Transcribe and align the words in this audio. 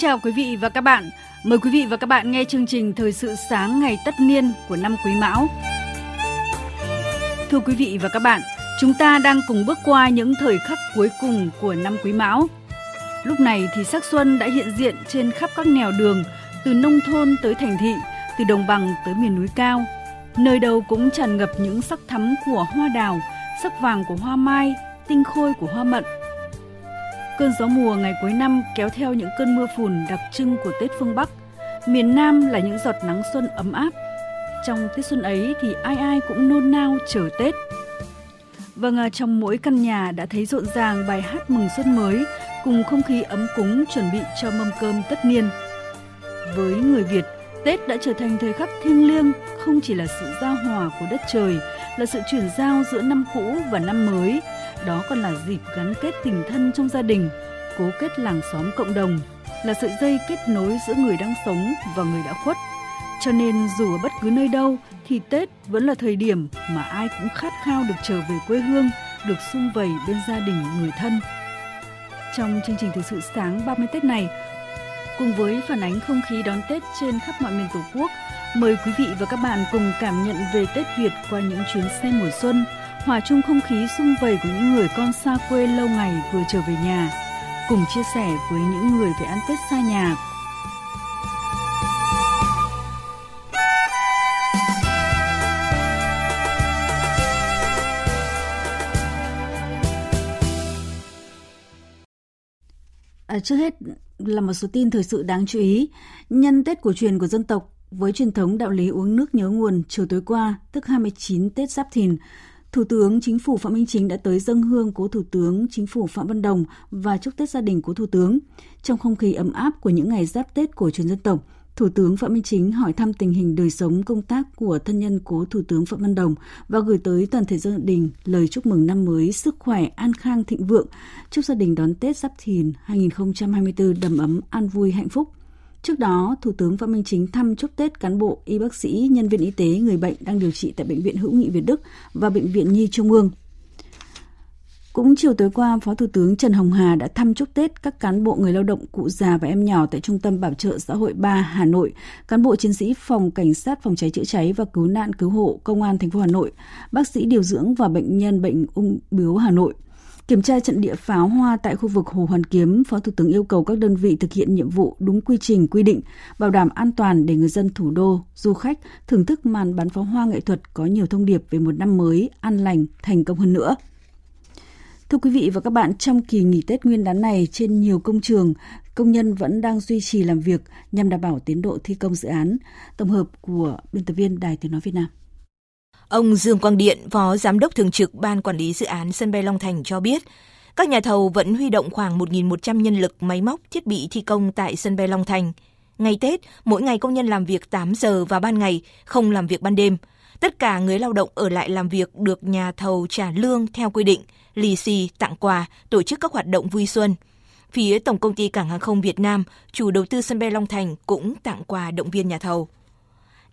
Chào 0.00 0.18
quý 0.18 0.32
vị 0.32 0.56
và 0.56 0.68
các 0.68 0.80
bạn. 0.80 1.10
Mời 1.44 1.58
quý 1.58 1.70
vị 1.70 1.86
và 1.86 1.96
các 1.96 2.06
bạn 2.06 2.30
nghe 2.30 2.44
chương 2.44 2.66
trình 2.66 2.92
Thời 2.92 3.12
sự 3.12 3.34
sáng 3.50 3.80
ngày 3.80 3.98
tất 4.04 4.14
niên 4.20 4.52
của 4.68 4.76
năm 4.76 4.96
Quý 5.04 5.12
Mão. 5.20 5.48
Thưa 7.50 7.60
quý 7.60 7.74
vị 7.74 7.98
và 8.02 8.08
các 8.08 8.18
bạn, 8.18 8.40
chúng 8.80 8.94
ta 8.98 9.18
đang 9.18 9.40
cùng 9.48 9.66
bước 9.66 9.78
qua 9.84 10.08
những 10.08 10.34
thời 10.40 10.58
khắc 10.58 10.78
cuối 10.94 11.10
cùng 11.20 11.50
của 11.60 11.74
năm 11.74 11.96
Quý 12.04 12.12
Mão. 12.12 12.46
Lúc 13.24 13.40
này 13.40 13.68
thì 13.74 13.84
sắc 13.84 14.04
xuân 14.04 14.38
đã 14.38 14.46
hiện 14.46 14.72
diện 14.76 14.96
trên 15.08 15.30
khắp 15.30 15.50
các 15.56 15.66
nẻo 15.66 15.90
đường, 15.98 16.24
từ 16.64 16.74
nông 16.74 17.00
thôn 17.06 17.36
tới 17.42 17.54
thành 17.54 17.76
thị, 17.80 17.94
từ 18.38 18.44
đồng 18.44 18.66
bằng 18.66 18.94
tới 19.04 19.14
miền 19.14 19.36
núi 19.36 19.46
cao. 19.54 19.84
Nơi 20.36 20.58
đâu 20.58 20.84
cũng 20.88 21.10
tràn 21.10 21.36
ngập 21.36 21.50
những 21.58 21.82
sắc 21.82 22.00
thắm 22.08 22.34
của 22.46 22.66
hoa 22.74 22.88
đào, 22.88 23.20
sắc 23.62 23.80
vàng 23.80 24.04
của 24.08 24.16
hoa 24.16 24.36
mai, 24.36 24.74
tinh 25.08 25.24
khôi 25.24 25.52
của 25.60 25.66
hoa 25.66 25.84
mận– 25.84 26.04
Cơn 27.40 27.52
gió 27.58 27.66
mùa 27.66 27.94
ngày 27.94 28.14
cuối 28.22 28.32
năm 28.32 28.62
kéo 28.76 28.88
theo 28.88 29.14
những 29.14 29.28
cơn 29.38 29.56
mưa 29.56 29.66
phùn 29.76 30.04
đặc 30.10 30.20
trưng 30.32 30.56
của 30.64 30.72
Tết 30.80 30.90
phương 30.98 31.14
Bắc. 31.14 31.30
Miền 31.86 32.14
Nam 32.14 32.46
là 32.46 32.58
những 32.58 32.78
giọt 32.84 32.94
nắng 33.04 33.22
xuân 33.32 33.48
ấm 33.48 33.72
áp. 33.72 33.90
Trong 34.66 34.88
Tết 34.96 35.06
xuân 35.06 35.22
ấy 35.22 35.54
thì 35.60 35.74
ai 35.82 35.96
ai 35.96 36.20
cũng 36.28 36.48
nôn 36.48 36.70
nao 36.70 36.98
chờ 37.08 37.28
Tết. 37.38 37.54
Vâng, 38.76 38.96
à, 38.98 39.08
trong 39.08 39.40
mỗi 39.40 39.58
căn 39.58 39.82
nhà 39.82 40.12
đã 40.12 40.26
thấy 40.26 40.46
rộn 40.46 40.64
ràng 40.74 41.04
bài 41.08 41.22
hát 41.22 41.50
mừng 41.50 41.68
xuân 41.76 41.96
mới 41.96 42.24
cùng 42.64 42.84
không 42.84 43.02
khí 43.02 43.22
ấm 43.22 43.46
cúng 43.56 43.84
chuẩn 43.94 44.04
bị 44.12 44.18
cho 44.42 44.50
mâm 44.50 44.70
cơm 44.80 45.02
tất 45.10 45.24
niên. 45.24 45.48
Với 46.56 46.74
người 46.74 47.02
Việt, 47.02 47.24
Tết 47.64 47.88
đã 47.88 47.96
trở 48.00 48.12
thành 48.12 48.36
thời 48.40 48.52
khắc 48.52 48.68
thiêng 48.82 49.08
liêng, 49.08 49.32
không 49.64 49.80
chỉ 49.80 49.94
là 49.94 50.06
sự 50.06 50.26
giao 50.40 50.54
hòa 50.54 50.90
của 51.00 51.06
đất 51.10 51.20
trời, 51.32 51.56
là 51.96 52.06
sự 52.06 52.20
chuyển 52.30 52.50
giao 52.58 52.82
giữa 52.92 53.02
năm 53.02 53.24
cũ 53.34 53.56
và 53.70 53.78
năm 53.78 54.06
mới, 54.06 54.40
đó 54.86 55.02
còn 55.08 55.22
là 55.22 55.32
dịp 55.46 55.60
gắn 55.76 55.94
kết 56.02 56.14
tình 56.24 56.42
thân 56.48 56.72
trong 56.74 56.88
gia 56.88 57.02
đình, 57.02 57.30
cố 57.78 57.90
kết 58.00 58.18
làng 58.18 58.40
xóm 58.52 58.70
cộng 58.76 58.94
đồng, 58.94 59.20
là 59.64 59.74
sợi 59.74 59.90
dây 60.00 60.18
kết 60.28 60.38
nối 60.48 60.78
giữa 60.86 60.94
người 60.94 61.16
đang 61.16 61.34
sống 61.46 61.74
và 61.96 62.04
người 62.04 62.22
đã 62.26 62.34
khuất. 62.44 62.56
Cho 63.24 63.32
nên 63.32 63.68
dù 63.78 63.94
ở 63.94 63.98
bất 64.02 64.12
cứ 64.22 64.30
nơi 64.30 64.48
đâu 64.48 64.76
thì 65.08 65.20
Tết 65.28 65.48
vẫn 65.66 65.86
là 65.86 65.94
thời 65.94 66.16
điểm 66.16 66.48
mà 66.70 66.82
ai 66.82 67.08
cũng 67.20 67.28
khát 67.34 67.52
khao 67.64 67.84
được 67.88 67.94
trở 68.02 68.20
về 68.20 68.38
quê 68.46 68.58
hương, 68.58 68.90
được 69.28 69.38
sum 69.52 69.70
vầy 69.74 69.88
bên 70.08 70.16
gia 70.28 70.38
đình 70.38 70.62
người 70.80 70.90
thân. 70.98 71.20
Trong 72.36 72.60
chương 72.66 72.76
trình 72.80 72.90
thực 72.94 73.04
sự 73.04 73.20
sáng 73.34 73.66
30 73.66 73.86
Tết 73.92 74.04
này, 74.04 74.28
cùng 75.18 75.32
với 75.32 75.60
phản 75.68 75.80
ánh 75.80 76.00
không 76.00 76.20
khí 76.28 76.42
đón 76.42 76.60
Tết 76.68 76.82
trên 77.00 77.18
khắp 77.26 77.34
mọi 77.40 77.52
miền 77.52 77.66
Tổ 77.74 77.80
quốc, 77.94 78.10
mời 78.56 78.76
quý 78.86 78.92
vị 78.98 79.06
và 79.18 79.26
các 79.26 79.36
bạn 79.36 79.64
cùng 79.72 79.92
cảm 80.00 80.26
nhận 80.26 80.36
về 80.54 80.66
Tết 80.74 80.86
Việt 80.98 81.12
qua 81.30 81.40
những 81.40 81.62
chuyến 81.72 81.84
xe 82.02 82.10
mùa 82.12 82.30
xuân– 82.40 82.64
hòa 83.04 83.20
chung 83.20 83.42
không 83.42 83.60
khí 83.60 83.86
sung 83.98 84.14
vầy 84.20 84.38
của 84.42 84.48
những 84.48 84.74
người 84.74 84.88
con 84.96 85.12
xa 85.12 85.38
quê 85.48 85.66
lâu 85.66 85.88
ngày 85.88 86.22
vừa 86.32 86.42
trở 86.48 86.60
về 86.68 86.74
nhà, 86.74 87.10
cùng 87.68 87.84
chia 87.94 88.02
sẻ 88.14 88.36
với 88.50 88.60
những 88.60 88.98
người 88.98 89.10
về 89.20 89.26
ăn 89.26 89.38
Tết 89.48 89.58
xa 89.70 89.80
nhà. 89.80 90.16
À, 103.26 103.38
trước 103.38 103.56
hết 103.56 103.74
là 104.18 104.40
một 104.40 104.52
số 104.52 104.68
tin 104.72 104.90
thời 104.90 105.02
sự 105.02 105.22
đáng 105.22 105.46
chú 105.46 105.58
ý. 105.58 105.90
Nhân 106.30 106.64
Tết 106.64 106.80
cổ 106.80 106.92
truyền 106.92 107.18
của 107.18 107.26
dân 107.26 107.44
tộc 107.44 107.74
với 107.90 108.12
truyền 108.12 108.32
thống 108.32 108.58
đạo 108.58 108.70
lý 108.70 108.88
uống 108.88 109.16
nước 109.16 109.34
nhớ 109.34 109.48
nguồn 109.48 109.82
chiều 109.88 110.06
tối 110.06 110.22
qua, 110.26 110.58
tức 110.72 110.86
29 110.86 111.50
Tết 111.50 111.70
Giáp 111.70 111.86
Thìn, 111.92 112.16
Thủ 112.72 112.84
tướng 112.84 113.20
Chính 113.20 113.38
phủ 113.38 113.56
Phạm 113.56 113.72
Minh 113.72 113.86
Chính 113.86 114.08
đã 114.08 114.16
tới 114.16 114.40
dân 114.40 114.62
hương 114.62 114.92
cố 114.92 115.08
Thủ 115.08 115.22
tướng 115.30 115.66
Chính 115.70 115.86
phủ 115.86 116.06
Phạm 116.06 116.26
Văn 116.26 116.42
Đồng 116.42 116.64
và 116.90 117.16
chúc 117.16 117.36
Tết 117.36 117.50
gia 117.50 117.60
đình 117.60 117.82
của 117.82 117.94
Thủ 117.94 118.06
tướng. 118.06 118.38
Trong 118.82 118.98
không 118.98 119.16
khí 119.16 119.32
ấm 119.32 119.52
áp 119.52 119.80
của 119.80 119.90
những 119.90 120.08
ngày 120.08 120.26
giáp 120.26 120.54
Tết 120.54 120.76
của 120.76 120.90
truyền 120.90 121.08
dân 121.08 121.18
tộc, 121.18 121.46
Thủ 121.76 121.88
tướng 121.88 122.16
Phạm 122.16 122.32
Minh 122.32 122.42
Chính 122.42 122.72
hỏi 122.72 122.92
thăm 122.92 123.12
tình 123.12 123.32
hình 123.32 123.54
đời 123.54 123.70
sống 123.70 124.02
công 124.02 124.22
tác 124.22 124.56
của 124.56 124.78
thân 124.78 124.98
nhân 124.98 125.20
cố 125.24 125.44
Thủ 125.44 125.62
tướng 125.68 125.86
Phạm 125.86 126.00
Văn 126.00 126.14
Đồng 126.14 126.34
và 126.68 126.80
gửi 126.80 126.98
tới 126.98 127.26
toàn 127.26 127.44
thể 127.44 127.58
gia 127.58 127.78
đình 127.78 128.10
lời 128.24 128.48
chúc 128.48 128.66
mừng 128.66 128.86
năm 128.86 129.04
mới 129.04 129.32
sức 129.32 129.56
khỏe, 129.58 129.84
an 129.96 130.14
khang, 130.14 130.44
thịnh 130.44 130.66
vượng, 130.66 130.86
chúc 131.30 131.44
gia 131.44 131.54
đình 131.54 131.74
đón 131.74 131.94
Tết 131.94 132.16
Giáp 132.16 132.32
Thìn 132.38 132.72
2024 132.84 134.00
đầm 134.00 134.18
ấm, 134.18 134.40
an 134.50 134.68
vui, 134.68 134.90
hạnh 134.92 135.08
phúc. 135.08 135.28
Trước 135.82 135.98
đó, 135.98 136.36
Thủ 136.42 136.52
tướng 136.52 136.76
Phạm 136.76 136.92
Minh 136.92 137.04
Chính 137.04 137.26
thăm 137.26 137.56
chúc 137.56 137.70
Tết 137.76 138.00
cán 138.00 138.18
bộ, 138.18 138.38
y 138.44 138.58
bác 138.58 138.74
sĩ, 138.74 139.08
nhân 139.10 139.28
viên 139.28 139.40
y 139.40 139.50
tế, 139.50 139.66
người 139.66 139.96
bệnh 139.96 140.14
đang 140.20 140.38
điều 140.38 140.50
trị 140.50 140.72
tại 140.76 140.86
Bệnh 140.86 141.02
viện 141.02 141.16
Hữu 141.16 141.32
nghị 141.32 141.50
Việt 141.50 141.60
Đức 141.60 141.80
và 142.14 142.30
Bệnh 142.30 142.52
viện 142.52 142.72
Nhi 142.72 142.88
Trung 142.90 143.12
ương. 143.12 143.30
Cũng 144.92 145.16
chiều 145.16 145.34
tối 145.34 145.50
qua, 145.54 145.78
Phó 145.82 145.94
Thủ 145.94 146.06
tướng 146.12 146.36
Trần 146.36 146.52
Hồng 146.52 146.72
Hà 146.72 146.96
đã 146.96 147.08
thăm 147.14 147.34
chúc 147.34 147.54
Tết 147.54 147.82
các 147.82 148.00
cán 148.00 148.24
bộ 148.24 148.34
người 148.34 148.52
lao 148.52 148.62
động, 148.62 148.86
cụ 148.92 149.08
già 149.08 149.36
và 149.36 149.48
em 149.48 149.64
nhỏ 149.64 149.86
tại 149.86 150.00
Trung 150.00 150.18
tâm 150.18 150.40
Bảo 150.40 150.54
trợ 150.54 150.78
Xã 150.78 150.94
hội 150.94 151.12
3 151.12 151.34
Hà 151.34 151.64
Nội, 151.64 151.92
cán 152.28 152.42
bộ 152.42 152.56
chiến 152.56 152.72
sĩ 152.72 152.94
Phòng 152.98 153.30
Cảnh 153.30 153.54
sát 153.54 153.82
Phòng 153.82 153.96
cháy 153.96 154.10
chữa 154.10 154.24
cháy 154.24 154.52
và 154.52 154.64
Cứu 154.64 154.86
nạn 154.86 155.12
Cứu 155.12 155.30
hộ 155.30 155.60
Công 155.64 155.82
an 155.82 155.98
thành 155.98 156.10
phố 156.10 156.20
Hà 156.20 156.26
Nội, 156.26 156.52
bác 156.92 157.08
sĩ 157.08 157.26
điều 157.26 157.42
dưỡng 157.42 157.74
và 157.74 157.88
bệnh 157.88 158.18
nhân 158.18 158.42
bệnh 158.42 158.66
ung 158.74 158.98
bướu 159.10 159.36
Hà 159.36 159.50
Nội– 159.50 159.74
Kiểm 160.30 160.42
tra 160.42 160.60
trận 160.60 160.80
địa 160.80 160.94
pháo 160.94 161.28
hoa 161.28 161.56
tại 161.56 161.76
khu 161.76 161.88
vực 161.88 162.06
Hồ 162.06 162.24
Hoàn 162.24 162.44
Kiếm, 162.44 162.84
Phó 162.84 162.98
Thủ 162.98 163.12
tướng 163.16 163.28
yêu 163.28 163.44
cầu 163.44 163.64
các 163.64 163.78
đơn 163.78 163.96
vị 163.96 164.16
thực 164.16 164.32
hiện 164.32 164.54
nhiệm 164.54 164.68
vụ 164.68 164.96
đúng 164.98 165.20
quy 165.20 165.36
trình 165.40 165.68
quy 165.68 165.82
định, 165.82 166.00
bảo 166.38 166.50
đảm 166.50 166.68
an 166.74 166.92
toàn 166.92 167.26
để 167.26 167.34
người 167.34 167.48
dân 167.48 167.68
thủ 167.74 167.90
đô, 167.90 168.24
du 168.34 168.54
khách 168.54 168.78
thưởng 169.06 169.26
thức 169.26 169.46
màn 169.46 169.76
bắn 169.76 169.88
pháo 169.88 170.04
hoa 170.04 170.24
nghệ 170.24 170.40
thuật 170.40 170.74
có 170.74 170.86
nhiều 170.86 171.06
thông 171.06 171.24
điệp 171.24 171.42
về 171.50 171.58
một 171.58 171.72
năm 171.72 171.96
mới 171.96 172.30
an 172.40 172.58
lành, 172.58 172.86
thành 173.02 173.24
công 173.24 173.38
hơn 173.38 173.52
nữa. 173.52 173.76
Thưa 175.08 175.18
quý 175.18 175.30
vị 175.30 175.50
và 175.54 175.60
các 175.60 175.70
bạn, 175.70 175.94
trong 175.94 176.22
kỳ 176.22 176.42
nghỉ 176.42 176.62
Tết 176.62 176.84
Nguyên 176.84 177.04
đán 177.04 177.20
này 177.20 177.48
trên 177.52 177.80
nhiều 177.80 177.98
công 177.98 178.20
trường, 178.20 178.54
công 178.94 179.12
nhân 179.12 179.34
vẫn 179.34 179.60
đang 179.60 179.80
duy 179.80 180.00
trì 180.00 180.22
làm 180.22 180.40
việc 180.40 180.62
nhằm 180.92 181.08
đảm 181.08 181.20
bảo 181.20 181.38
tiến 181.38 181.62
độ 181.62 181.78
thi 181.84 181.94
công 181.94 182.14
dự 182.14 182.28
án. 182.28 182.56
Tổng 182.96 183.08
hợp 183.08 183.26
của 183.40 183.76
biên 183.92 184.04
tập 184.04 184.14
viên 184.14 184.40
Đài 184.40 184.56
Tiếng 184.56 184.72
Nói 184.72 184.80
Việt 184.84 184.94
Nam. 184.94 185.06
Ông 186.10 186.36
Dương 186.36 186.58
Quang 186.58 186.76
Điện, 186.76 186.98
Phó 187.10 187.36
Giám 187.36 187.58
đốc 187.58 187.74
Thường 187.74 187.90
trực 187.90 188.14
Ban 188.14 188.42
Quản 188.42 188.56
lý 188.56 188.72
Dự 188.72 188.86
án 188.86 189.12
Sân 189.12 189.32
bay 189.32 189.42
Long 189.42 189.58
Thành 189.58 189.82
cho 189.84 190.00
biết, 190.00 190.22
các 190.76 190.88
nhà 190.88 191.00
thầu 191.00 191.28
vẫn 191.28 191.54
huy 191.54 191.70
động 191.70 191.90
khoảng 191.90 192.18
1.100 192.18 192.80
nhân 192.80 193.00
lực 193.00 193.22
máy 193.22 193.42
móc 193.42 193.60
thiết 193.70 193.86
bị 193.86 194.08
thi 194.10 194.20
công 194.20 194.52
tại 194.52 194.76
sân 194.76 194.96
bay 194.96 195.08
Long 195.08 195.24
Thành. 195.24 195.52
Ngày 195.98 196.18
Tết, 196.20 196.40
mỗi 196.64 196.82
ngày 196.82 196.98
công 196.98 197.14
nhân 197.14 197.26
làm 197.26 197.44
việc 197.44 197.70
8 197.70 197.94
giờ 197.94 198.24
và 198.24 198.40
ban 198.40 198.58
ngày, 198.58 198.80
không 199.04 199.30
làm 199.30 199.46
việc 199.46 199.62
ban 199.62 199.76
đêm. 199.76 199.96
Tất 200.40 200.58
cả 200.58 200.78
người 200.78 200.98
lao 200.98 201.12
động 201.12 201.28
ở 201.34 201.48
lại 201.48 201.70
làm 201.70 201.88
việc 201.88 202.14
được 202.14 202.44
nhà 202.44 202.72
thầu 202.72 203.06
trả 203.10 203.30
lương 203.30 203.66
theo 203.66 203.90
quy 203.90 204.04
định, 204.04 204.20
lì 204.54 204.76
xì, 204.76 205.08
tặng 205.18 205.36
quà, 205.36 205.66
tổ 205.90 206.02
chức 206.02 206.20
các 206.20 206.32
hoạt 206.32 206.46
động 206.46 206.68
vui 206.68 206.86
xuân. 206.86 207.14
Phía 207.72 207.98
Tổng 207.98 208.18
công 208.18 208.34
ty 208.34 208.48
Cảng 208.48 208.68
hàng 208.68 208.80
không 208.80 209.00
Việt 209.00 209.20
Nam, 209.20 209.44
chủ 209.72 209.90
đầu 209.90 210.04
tư 210.10 210.20
sân 210.20 210.38
bay 210.38 210.50
Long 210.50 210.66
Thành 210.66 210.96
cũng 211.06 211.34
tặng 211.42 211.62
quà 211.66 211.90
động 211.90 212.10
viên 212.10 212.28
nhà 212.28 212.38
thầu. 212.38 212.68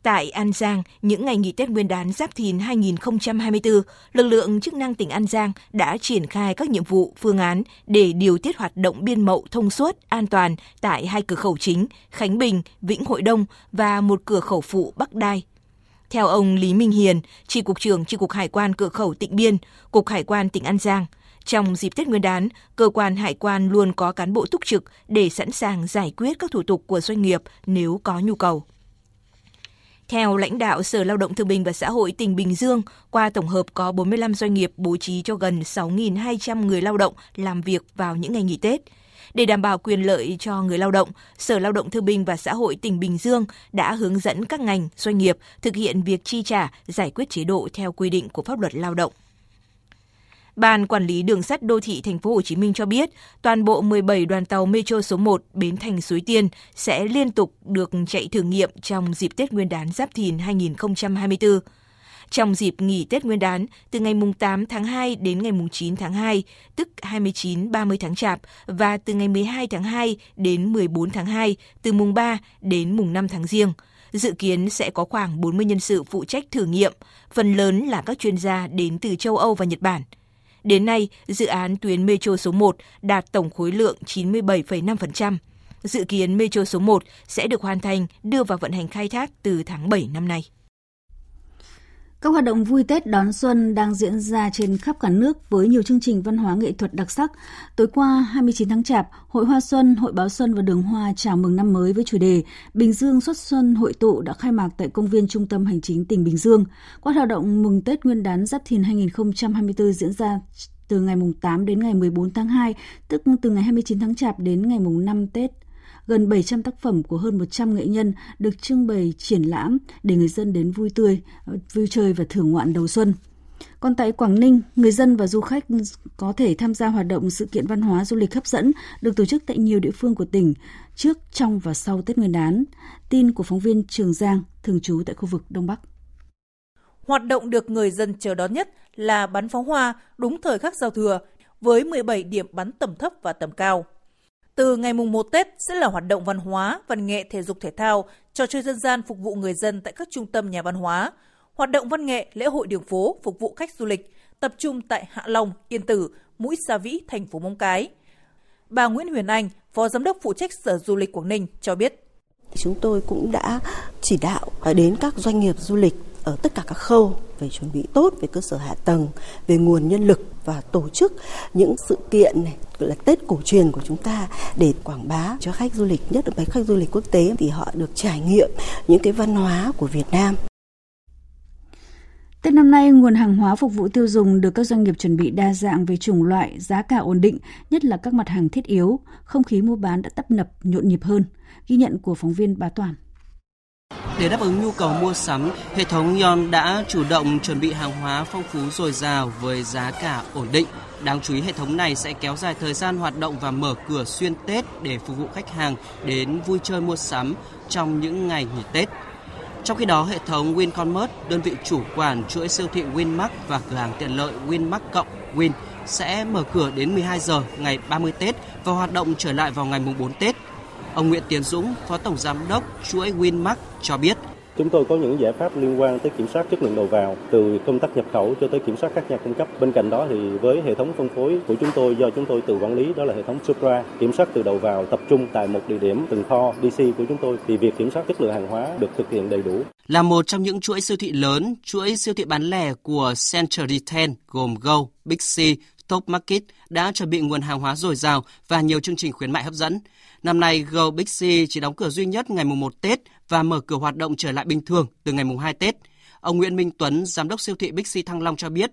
Tại 0.07 0.29
An 0.29 0.51
Giang, 0.53 0.83
những 1.01 1.25
ngày 1.25 1.37
nghỉ 1.37 1.51
Tết 1.51 1.69
Nguyên 1.69 1.87
đán 1.87 2.11
Giáp 2.11 2.35
Thìn 2.35 2.59
2024, 2.59 3.81
lực 4.13 4.23
lượng 4.23 4.61
chức 4.61 4.73
năng 4.73 4.95
tỉnh 4.95 5.09
An 5.09 5.27
Giang 5.27 5.51
đã 5.73 5.97
triển 5.97 6.25
khai 6.25 6.53
các 6.53 6.69
nhiệm 6.69 6.83
vụ, 6.83 7.13
phương 7.17 7.37
án 7.37 7.63
để 7.87 8.13
điều 8.13 8.37
tiết 8.37 8.57
hoạt 8.57 8.77
động 8.77 9.05
biên 9.05 9.21
mậu 9.21 9.45
thông 9.51 9.69
suốt, 9.69 9.97
an 10.09 10.27
toàn 10.27 10.55
tại 10.81 11.07
hai 11.07 11.21
cửa 11.21 11.35
khẩu 11.35 11.57
chính 11.57 11.87
Khánh 12.11 12.37
Bình, 12.37 12.61
Vĩnh 12.81 13.05
Hội 13.05 13.21
Đông 13.21 13.45
và 13.71 14.01
một 14.01 14.21
cửa 14.25 14.39
khẩu 14.39 14.61
phụ 14.61 14.93
Bắc 14.95 15.13
Đai. 15.13 15.43
Theo 16.09 16.27
ông 16.27 16.55
Lý 16.55 16.73
Minh 16.73 16.91
Hiền, 16.91 17.21
Tri 17.47 17.61
Cục 17.61 17.79
trưởng 17.79 18.05
Tri 18.05 18.17
Cục 18.17 18.31
Hải 18.31 18.47
quan 18.47 18.73
Cửa 18.73 18.89
khẩu 18.89 19.13
Tịnh 19.13 19.35
Biên, 19.35 19.57
Cục 19.91 20.07
Hải 20.07 20.23
quan 20.23 20.49
tỉnh 20.49 20.63
An 20.63 20.77
Giang, 20.77 21.05
trong 21.45 21.75
dịp 21.75 21.95
Tết 21.95 22.07
Nguyên 22.07 22.21
đán, 22.21 22.49
cơ 22.75 22.89
quan 22.89 23.15
hải 23.15 23.33
quan 23.33 23.69
luôn 23.69 23.93
có 23.93 24.11
cán 24.11 24.33
bộ 24.33 24.45
túc 24.45 24.65
trực 24.65 24.83
để 25.07 25.29
sẵn 25.29 25.51
sàng 25.51 25.87
giải 25.87 26.13
quyết 26.17 26.39
các 26.39 26.51
thủ 26.51 26.63
tục 26.63 26.83
của 26.87 26.99
doanh 26.99 27.21
nghiệp 27.21 27.41
nếu 27.65 27.99
có 28.03 28.19
nhu 28.19 28.35
cầu. 28.35 28.65
Theo 30.09 30.37
lãnh 30.37 30.57
đạo 30.57 30.83
Sở 30.83 31.03
Lao 31.03 31.17
động 31.17 31.35
Thương 31.35 31.47
binh 31.47 31.63
và 31.63 31.73
Xã 31.73 31.89
hội 31.89 32.11
tỉnh 32.11 32.35
Bình 32.35 32.55
Dương, 32.55 32.81
qua 33.11 33.29
tổng 33.29 33.47
hợp 33.47 33.65
có 33.73 33.91
45 33.91 34.33
doanh 34.33 34.53
nghiệp 34.53 34.71
bố 34.77 34.97
trí 34.97 35.21
cho 35.21 35.35
gần 35.35 35.59
6.200 35.59 36.65
người 36.65 36.81
lao 36.81 36.97
động 36.97 37.13
làm 37.35 37.61
việc 37.61 37.83
vào 37.95 38.15
những 38.15 38.33
ngày 38.33 38.43
nghỉ 38.43 38.57
Tết. 38.57 38.81
Để 39.33 39.45
đảm 39.45 39.61
bảo 39.61 39.77
quyền 39.77 40.01
lợi 40.01 40.35
cho 40.39 40.61
người 40.61 40.77
lao 40.77 40.91
động, 40.91 41.09
Sở 41.37 41.59
Lao 41.59 41.71
động 41.71 41.89
Thương 41.89 42.05
binh 42.05 42.25
và 42.25 42.37
Xã 42.37 42.53
hội 42.53 42.75
tỉnh 42.75 42.99
Bình 42.99 43.17
Dương 43.17 43.45
đã 43.73 43.93
hướng 43.93 44.19
dẫn 44.19 44.45
các 44.45 44.59
ngành, 44.59 44.89
doanh 44.95 45.17
nghiệp 45.17 45.37
thực 45.61 45.75
hiện 45.75 46.01
việc 46.01 46.23
chi 46.23 46.43
trả, 46.43 46.71
giải 46.87 47.11
quyết 47.11 47.29
chế 47.29 47.43
độ 47.43 47.67
theo 47.73 47.91
quy 47.91 48.09
định 48.09 48.29
của 48.29 48.41
pháp 48.41 48.59
luật 48.59 48.75
lao 48.75 48.93
động. 48.93 49.13
Ban 50.57 50.87
quản 50.87 51.07
lý 51.07 51.23
đường 51.23 51.43
sắt 51.43 51.63
đô 51.63 51.79
thị 51.79 52.01
thành 52.01 52.19
phố 52.19 52.33
Hồ 52.33 52.41
Chí 52.41 52.55
Minh 52.55 52.73
cho 52.73 52.85
biết, 52.85 53.09
toàn 53.41 53.63
bộ 53.63 53.81
17 53.81 54.25
đoàn 54.25 54.45
tàu 54.45 54.65
Metro 54.65 55.01
số 55.01 55.17
1 55.17 55.43
Bến 55.53 55.77
Thành 55.77 56.01
Suối 56.01 56.21
Tiên 56.25 56.49
sẽ 56.75 57.05
liên 57.05 57.31
tục 57.31 57.53
được 57.65 57.91
chạy 58.07 58.27
thử 58.31 58.41
nghiệm 58.41 58.69
trong 58.81 59.13
dịp 59.13 59.31
Tết 59.35 59.53
Nguyên 59.53 59.69
đán 59.69 59.91
Giáp 59.91 60.13
Thìn 60.13 60.39
2024. 60.39 61.59
Trong 62.29 62.55
dịp 62.55 62.81
nghỉ 62.81 63.05
Tết 63.05 63.25
Nguyên 63.25 63.39
đán, 63.39 63.65
từ 63.91 63.99
ngày 63.99 64.13
8 64.39 64.65
tháng 64.65 64.83
2 64.83 65.15
đến 65.15 65.43
ngày 65.43 65.51
9 65.71 65.95
tháng 65.95 66.13
2, 66.13 66.43
tức 66.75 66.89
29-30 67.01 67.97
tháng 67.99 68.15
Chạp, 68.15 68.41
và 68.65 68.97
từ 68.97 69.13
ngày 69.13 69.27
12 69.27 69.67
tháng 69.67 69.83
2 69.83 70.17
đến 70.35 70.73
14 70.73 71.09
tháng 71.09 71.25
2, 71.25 71.55
từ 71.81 71.93
mùng 71.93 72.13
3 72.13 72.37
đến 72.61 72.95
mùng 72.95 73.13
5 73.13 73.27
tháng 73.27 73.47
Giêng. 73.47 73.73
Dự 74.11 74.31
kiến 74.31 74.69
sẽ 74.69 74.89
có 74.89 75.05
khoảng 75.05 75.41
40 75.41 75.65
nhân 75.65 75.79
sự 75.79 76.03
phụ 76.03 76.25
trách 76.25 76.45
thử 76.51 76.65
nghiệm, 76.65 76.93
phần 77.33 77.53
lớn 77.53 77.79
là 77.79 78.01
các 78.01 78.19
chuyên 78.19 78.37
gia 78.37 78.67
đến 78.67 78.99
từ 78.99 79.15
châu 79.15 79.37
Âu 79.37 79.55
và 79.55 79.65
Nhật 79.65 79.81
Bản– 79.81 80.01
Đến 80.67 80.85
nay, 80.85 81.07
dự 81.27 81.45
án 81.45 81.77
tuyến 81.77 82.05
Metro 82.05 82.37
số 82.37 82.51
1 82.51 82.75
đạt 83.01 83.31
tổng 83.31 83.49
khối 83.49 83.71
lượng 83.71 83.97
97,5%. 84.05 85.37
Dự 85.83 86.03
kiến 86.03 86.37
Metro 86.37 86.65
số 86.65 86.79
1 86.79 87.03
sẽ 87.27 87.47
được 87.47 87.61
hoàn 87.61 87.79
thành 87.79 88.07
đưa 88.23 88.43
vào 88.43 88.57
vận 88.57 88.71
hành 88.71 88.87
khai 88.87 89.09
thác 89.09 89.31
từ 89.43 89.63
tháng 89.63 89.89
7 89.89 90.09
năm 90.13 90.27
nay. 90.27 90.43
Các 92.21 92.29
hoạt 92.29 92.43
động 92.43 92.63
vui 92.63 92.83
Tết 92.83 93.07
đón 93.07 93.33
xuân 93.33 93.75
đang 93.75 93.93
diễn 93.93 94.19
ra 94.19 94.49
trên 94.53 94.77
khắp 94.77 94.99
cả 94.99 95.09
nước 95.09 95.49
với 95.49 95.67
nhiều 95.67 95.83
chương 95.83 95.99
trình 95.99 96.21
văn 96.21 96.37
hóa 96.37 96.55
nghệ 96.55 96.71
thuật 96.71 96.93
đặc 96.93 97.11
sắc. 97.11 97.31
Tối 97.75 97.87
qua 97.87 98.21
29 98.31 98.69
tháng 98.69 98.83
Chạp, 98.83 99.07
Hội 99.27 99.45
Hoa 99.45 99.61
Xuân, 99.61 99.95
Hội 99.95 100.11
Báo 100.11 100.29
Xuân 100.29 100.53
và 100.53 100.61
Đường 100.61 100.81
Hoa 100.81 101.13
chào 101.15 101.37
mừng 101.37 101.55
năm 101.55 101.73
mới 101.73 101.93
với 101.93 102.03
chủ 102.03 102.17
đề 102.17 102.43
Bình 102.73 102.93
Dương 102.93 103.21
xuất 103.21 103.37
xuân 103.37 103.75
hội 103.75 103.93
tụ 103.93 104.21
đã 104.21 104.33
khai 104.33 104.51
mạc 104.51 104.69
tại 104.77 104.89
công 104.89 105.07
viên 105.07 105.27
trung 105.27 105.47
tâm 105.47 105.65
hành 105.65 105.81
chính 105.81 106.05
tỉnh 106.05 106.23
Bình 106.23 106.37
Dương. 106.37 106.65
Các 107.03 107.15
hoạt 107.15 107.27
động 107.27 107.63
mừng 107.63 107.81
Tết 107.81 108.05
Nguyên 108.05 108.23
đán 108.23 108.45
Giáp 108.45 108.61
Thìn 108.65 108.83
2024 108.83 109.93
diễn 109.93 110.13
ra 110.13 110.39
từ 110.87 111.01
ngày 111.01 111.15
8 111.41 111.65
đến 111.65 111.79
ngày 111.79 111.93
14 111.93 112.33
tháng 112.33 112.47
2, 112.47 112.73
tức 113.07 113.21
từ 113.41 113.49
ngày 113.49 113.63
29 113.63 113.99
tháng 113.99 114.15
Chạp 114.15 114.39
đến 114.39 114.67
ngày 114.67 114.79
5 114.79 115.27
Tết 115.27 115.51
gần 116.07 116.29
700 116.29 116.63
tác 116.63 116.81
phẩm 116.81 117.03
của 117.03 117.17
hơn 117.17 117.37
100 117.37 117.75
nghệ 117.75 117.85
nhân 117.85 118.13
được 118.39 118.61
trưng 118.61 118.87
bày 118.87 119.13
triển 119.17 119.41
lãm 119.41 119.77
để 120.03 120.15
người 120.15 120.27
dân 120.27 120.53
đến 120.53 120.71
vui 120.71 120.89
tươi, 120.89 121.21
vui 121.73 121.87
chơi 121.87 122.13
và 122.13 122.25
thưởng 122.29 122.51
ngoạn 122.51 122.73
đầu 122.73 122.87
xuân. 122.87 123.13
Còn 123.79 123.95
tại 123.95 124.11
Quảng 124.11 124.39
Ninh, 124.39 124.61
người 124.75 124.91
dân 124.91 125.15
và 125.15 125.27
du 125.27 125.41
khách 125.41 125.65
có 126.17 126.33
thể 126.33 126.55
tham 126.57 126.73
gia 126.73 126.87
hoạt 126.87 127.07
động 127.07 127.29
sự 127.29 127.45
kiện 127.45 127.67
văn 127.67 127.81
hóa 127.81 128.05
du 128.05 128.15
lịch 128.15 128.33
hấp 128.33 128.47
dẫn 128.47 128.71
được 129.01 129.15
tổ 129.15 129.25
chức 129.25 129.43
tại 129.45 129.57
nhiều 129.57 129.79
địa 129.79 129.91
phương 129.91 130.15
của 130.15 130.25
tỉnh 130.25 130.53
trước, 130.95 131.17
trong 131.31 131.59
và 131.59 131.73
sau 131.73 132.01
Tết 132.01 132.17
Nguyên 132.17 132.31
đán. 132.31 132.63
Tin 133.09 133.31
của 133.31 133.43
phóng 133.43 133.59
viên 133.59 133.83
Trường 133.83 134.13
Giang, 134.13 134.43
thường 134.63 134.79
trú 134.79 135.03
tại 135.05 135.15
khu 135.15 135.27
vực 135.31 135.43
Đông 135.49 135.67
Bắc. 135.67 135.79
Hoạt 137.07 137.25
động 137.25 137.49
được 137.49 137.69
người 137.69 137.91
dân 137.91 138.13
chờ 138.19 138.35
đón 138.35 138.53
nhất 138.53 138.69
là 138.95 139.27
bắn 139.27 139.49
pháo 139.49 139.63
hoa 139.63 139.93
đúng 140.17 140.41
thời 140.41 140.59
khắc 140.59 140.75
giao 140.75 140.89
thừa 140.89 141.19
với 141.61 141.83
17 141.83 142.23
điểm 142.23 142.47
bắn 142.51 142.71
tầm 142.71 142.95
thấp 142.95 143.13
và 143.21 143.33
tầm 143.33 143.51
cao. 143.51 143.85
Từ 144.57 144.77
ngày 144.77 144.93
mùng 144.93 145.11
1 145.11 145.23
Tết 145.31 145.47
sẽ 145.57 145.75
là 145.75 145.87
hoạt 145.87 146.07
động 146.07 146.23
văn 146.23 146.37
hóa, 146.37 146.81
văn 146.87 147.07
nghệ, 147.07 147.23
thể 147.29 147.43
dục 147.43 147.57
thể 147.61 147.71
thao, 147.71 148.05
trò 148.33 148.45
chơi 148.45 148.61
dân 148.61 148.79
gian 148.79 149.01
phục 149.07 149.17
vụ 149.17 149.35
người 149.35 149.53
dân 149.53 149.81
tại 149.81 149.93
các 149.95 150.07
trung 150.11 150.25
tâm 150.25 150.51
nhà 150.51 150.61
văn 150.61 150.75
hóa, 150.75 151.11
hoạt 151.53 151.71
động 151.71 151.89
văn 151.89 152.05
nghệ, 152.05 152.27
lễ 152.33 152.45
hội 152.45 152.67
đường 152.67 152.83
phố 152.83 153.15
phục 153.23 153.39
vụ 153.39 153.53
khách 153.55 153.75
du 153.79 153.85
lịch, 153.85 154.13
tập 154.39 154.53
trung 154.57 154.81
tại 154.81 155.07
Hạ 155.11 155.23
Long, 155.25 155.51
Yên 155.69 155.81
Tử, 155.81 156.09
Mũi 156.39 156.55
Sa 156.67 156.77
Vĩ, 156.77 156.99
thành 157.07 157.25
phố 157.25 157.39
Móng 157.39 157.55
Cái. 157.55 157.89
Bà 158.69 158.87
Nguyễn 158.87 159.07
Huyền 159.07 159.27
Anh, 159.27 159.49
Phó 159.73 159.89
Giám 159.89 160.03
đốc 160.03 160.17
phụ 160.21 160.33
trách 160.33 160.51
Sở 160.65 160.77
Du 160.77 160.95
lịch 160.95 161.11
Quảng 161.11 161.27
Ninh 161.27 161.47
cho 161.61 161.75
biết. 161.75 162.03
Chúng 162.55 162.75
tôi 162.81 163.01
cũng 163.07 163.31
đã 163.31 163.59
chỉ 164.01 164.17
đạo 164.17 164.51
đến 164.75 164.95
các 164.99 165.13
doanh 165.17 165.39
nghiệp 165.39 165.55
du 165.59 165.75
lịch 165.75 165.95
ở 166.27 166.35
tất 166.41 166.55
cả 166.55 166.63
các 166.67 166.77
khâu 166.77 167.15
về 167.39 167.49
chuẩn 167.49 167.71
bị 167.71 167.85
tốt 167.93 168.13
về 168.21 168.27
cơ 168.31 168.41
sở 168.41 168.57
hạ 168.57 168.75
tầng, 168.85 169.07
về 169.47 169.57
nguồn 169.57 169.87
nhân 169.87 170.07
lực 170.07 170.31
và 170.45 170.61
tổ 170.61 170.89
chức 170.89 171.13
những 171.53 171.75
sự 171.87 171.97
kiện 172.11 172.43
này 172.43 172.55
gọi 172.79 172.89
là 172.89 172.95
Tết 173.05 173.19
cổ 173.27 173.39
truyền 173.43 173.71
của 173.71 173.81
chúng 173.83 173.97
ta 173.97 174.27
để 174.57 174.73
quảng 174.83 175.07
bá 175.07 175.37
cho 175.39 175.51
khách 175.51 175.73
du 175.73 175.85
lịch, 175.85 176.01
nhất 176.09 176.25
là 176.27 176.45
khách 176.45 176.65
du 176.65 176.75
lịch 176.75 176.91
quốc 176.91 177.11
tế 177.11 177.35
thì 177.37 177.49
họ 177.49 177.71
được 177.73 177.89
trải 177.95 178.19
nghiệm 178.19 178.49
những 178.87 179.01
cái 179.01 179.13
văn 179.13 179.35
hóa 179.35 179.71
của 179.77 179.87
Việt 179.87 180.05
Nam. 180.11 180.35
Tết 182.41 182.53
năm 182.53 182.71
nay, 182.71 182.91
nguồn 182.91 183.15
hàng 183.15 183.35
hóa 183.35 183.55
phục 183.55 183.73
vụ 183.73 183.87
tiêu 183.87 184.07
dùng 184.07 184.41
được 184.41 184.51
các 184.51 184.63
doanh 184.63 184.83
nghiệp 184.83 184.95
chuẩn 184.99 185.17
bị 185.17 185.31
đa 185.31 185.53
dạng 185.53 185.85
về 185.85 185.97
chủng 185.97 186.23
loại, 186.23 186.59
giá 186.59 186.81
cả 186.81 186.97
ổn 186.97 187.21
định, 187.21 187.39
nhất 187.69 187.85
là 187.85 187.97
các 187.97 188.13
mặt 188.13 188.29
hàng 188.29 188.49
thiết 188.49 188.65
yếu. 188.65 188.99
Không 189.23 189.43
khí 189.43 189.61
mua 189.61 189.75
bán 189.75 190.01
đã 190.01 190.09
tấp 190.09 190.31
nập, 190.31 190.49
nhộn 190.63 190.87
nhịp 190.87 191.03
hơn. 191.03 191.23
Ghi 191.67 191.75
nhận 191.75 191.97
của 191.97 192.15
phóng 192.15 192.33
viên 192.33 192.59
Bá 192.59 192.69
Toàn. 192.69 192.95
Để 194.19 194.29
đáp 194.29 194.39
ứng 194.39 194.61
nhu 194.61 194.71
cầu 194.71 194.89
mua 194.89 195.13
sắm, 195.13 195.51
hệ 195.75 195.83
thống 195.83 196.19
Yon 196.21 196.51
đã 196.51 196.83
chủ 196.87 197.03
động 197.09 197.39
chuẩn 197.39 197.59
bị 197.59 197.73
hàng 197.73 197.91
hóa 197.91 198.23
phong 198.23 198.43
phú 198.43 198.59
dồi 198.71 198.91
dào 198.91 199.31
với 199.41 199.63
giá 199.63 199.91
cả 199.91 200.23
ổn 200.33 200.47
định. 200.51 200.65
Đáng 201.03 201.21
chú 201.21 201.33
ý 201.33 201.41
hệ 201.41 201.51
thống 201.51 201.77
này 201.77 201.95
sẽ 201.95 202.13
kéo 202.13 202.35
dài 202.35 202.55
thời 202.59 202.73
gian 202.73 202.97
hoạt 202.97 203.19
động 203.19 203.35
và 203.41 203.51
mở 203.51 203.75
cửa 203.87 204.03
xuyên 204.03 204.33
Tết 204.47 204.65
để 204.81 204.97
phục 204.97 205.17
vụ 205.17 205.27
khách 205.35 205.49
hàng 205.49 205.75
đến 206.05 206.39
vui 206.47 206.59
chơi 206.63 206.81
mua 206.81 206.95
sắm 206.95 207.33
trong 207.69 207.99
những 207.99 208.27
ngày 208.27 208.45
nghỉ 208.45 208.63
Tết. 208.71 208.89
Trong 209.63 209.77
khi 209.77 209.85
đó, 209.85 210.03
hệ 210.03 210.19
thống 210.25 210.55
WinCommerce, 210.55 211.07
đơn 211.29 211.41
vị 211.41 211.51
chủ 211.63 211.81
quản 211.95 212.23
chuỗi 212.29 212.49
siêu 212.49 212.67
thị 212.73 212.83
Winmark 212.95 213.29
và 213.47 213.61
cửa 213.69 213.75
hàng 213.75 213.93
tiện 213.99 214.17
lợi 214.17 214.33
Winmark 214.47 214.79
cộng 214.93 215.07
Win 215.35 215.51
sẽ 215.85 216.23
mở 216.23 216.43
cửa 216.53 216.71
đến 216.75 216.93
12 216.93 217.19
giờ 217.19 217.41
ngày 217.57 217.79
30 217.89 218.11
Tết 218.11 218.35
và 218.63 218.73
hoạt 218.73 218.93
động 218.93 219.13
trở 219.17 219.31
lại 219.31 219.51
vào 219.51 219.65
ngày 219.65 219.79
mùng 219.79 219.97
4 219.97 220.13
Tết 220.13 220.35
Ông 220.97 221.09
Nguyễn 221.09 221.23
Tiến 221.27 221.43
Dũng, 221.43 221.73
Phó 221.87 221.97
Tổng 221.97 222.17
Giám 222.17 222.37
đốc 222.49 222.63
chuỗi 222.89 223.11
Winmark 223.11 223.55
cho 223.81 223.97
biết. 223.97 224.17
Chúng 224.57 224.69
tôi 224.69 224.85
có 224.89 224.95
những 224.95 225.19
giải 225.19 225.33
pháp 225.33 225.57
liên 225.57 225.81
quan 225.81 225.99
tới 225.99 226.11
kiểm 226.17 226.27
soát 226.33 226.45
chất 226.51 226.63
lượng 226.63 226.75
đầu 226.75 226.87
vào, 226.87 227.17
từ 227.31 227.59
công 227.65 227.79
tác 227.79 227.97
nhập 227.97 228.05
khẩu 228.13 228.35
cho 228.41 228.47
tới 228.47 228.59
kiểm 228.59 228.77
soát 228.77 228.91
các 228.95 229.11
nhà 229.11 229.17
cung 229.17 229.33
cấp. 229.33 229.47
Bên 229.59 229.71
cạnh 229.71 229.89
đó 229.89 230.07
thì 230.09 230.15
với 230.41 230.61
hệ 230.65 230.75
thống 230.75 230.93
phân 230.97 231.09
phối 231.15 231.39
của 231.47 231.55
chúng 231.59 231.71
tôi 231.75 231.95
do 231.95 232.09
chúng 232.15 232.25
tôi 232.25 232.41
tự 232.41 232.57
quản 232.61 232.75
lý 232.75 232.93
đó 232.95 233.03
là 233.03 233.13
hệ 233.13 233.23
thống 233.23 233.39
Supra, 233.47 233.83
kiểm 233.99 234.13
soát 234.13 234.29
từ 234.33 234.43
đầu 234.43 234.57
vào 234.57 234.85
tập 234.85 234.99
trung 235.09 235.27
tại 235.33 235.47
một 235.47 235.59
địa 235.67 235.77
điểm 235.77 236.05
từng 236.09 236.23
kho 236.29 236.53
DC 236.63 236.77
của 236.97 237.05
chúng 237.09 237.17
tôi 237.21 237.37
thì 237.47 237.57
việc 237.57 237.77
kiểm 237.77 237.91
soát 237.91 238.03
chất 238.07 238.21
lượng 238.21 238.33
hàng 238.33 238.47
hóa 238.47 238.67
được 238.79 238.89
thực 238.97 239.11
hiện 239.11 239.29
đầy 239.29 239.41
đủ. 239.41 239.61
Là 239.87 240.01
một 240.01 240.27
trong 240.27 240.43
những 240.43 240.59
chuỗi 240.59 240.81
siêu 240.81 240.97
thị 240.97 241.11
lớn, 241.11 241.55
chuỗi 241.63 241.97
siêu 241.97 242.13
thị 242.13 242.25
bán 242.25 242.43
lẻ 242.43 242.73
của 242.83 243.13
Central 243.31 243.67
Retail 243.69 244.09
gồm 244.27 244.55
Go, 244.61 244.85
Big 245.05 245.17
C, 245.17 245.39
Top 245.87 246.09
Market 246.09 246.43
đã 246.69 246.91
chuẩn 246.91 247.09
bị 247.09 247.19
nguồn 247.19 247.41
hàng 247.41 247.59
hóa 247.59 247.75
dồi 247.75 247.95
dào 247.95 248.23
và 248.47 248.61
nhiều 248.61 248.79
chương 248.79 248.95
trình 248.95 249.11
khuyến 249.11 249.31
mại 249.31 249.43
hấp 249.43 249.53
dẫn. 249.53 249.79
Năm 250.23 250.39
nay, 250.39 250.65
Go 250.71 250.91
Big 250.91 251.05
C 251.05 251.49
chỉ 251.49 251.59
đóng 251.59 251.75
cửa 251.75 251.89
duy 251.89 252.05
nhất 252.05 252.29
ngày 252.29 252.45
mùng 252.45 252.59
1 252.59 252.81
Tết 252.81 252.99
và 253.29 253.43
mở 253.43 253.59
cửa 253.59 253.75
hoạt 253.75 253.95
động 253.95 254.15
trở 254.15 254.31
lại 254.31 254.45
bình 254.45 254.65
thường 254.65 254.87
từ 255.03 255.11
ngày 255.11 255.23
mùng 255.23 255.37
2 255.37 255.53
Tết. 255.53 255.75
Ông 256.19 256.37
Nguyễn 256.37 256.55
Minh 256.55 256.71
Tuấn, 256.77 257.05
giám 257.05 257.27
đốc 257.27 257.41
siêu 257.41 257.55
thị 257.59 257.71
Big 257.71 257.83
C 257.83 258.05
Thăng 258.05 258.21
Long 258.21 258.35
cho 258.35 258.49
biết, 258.49 258.71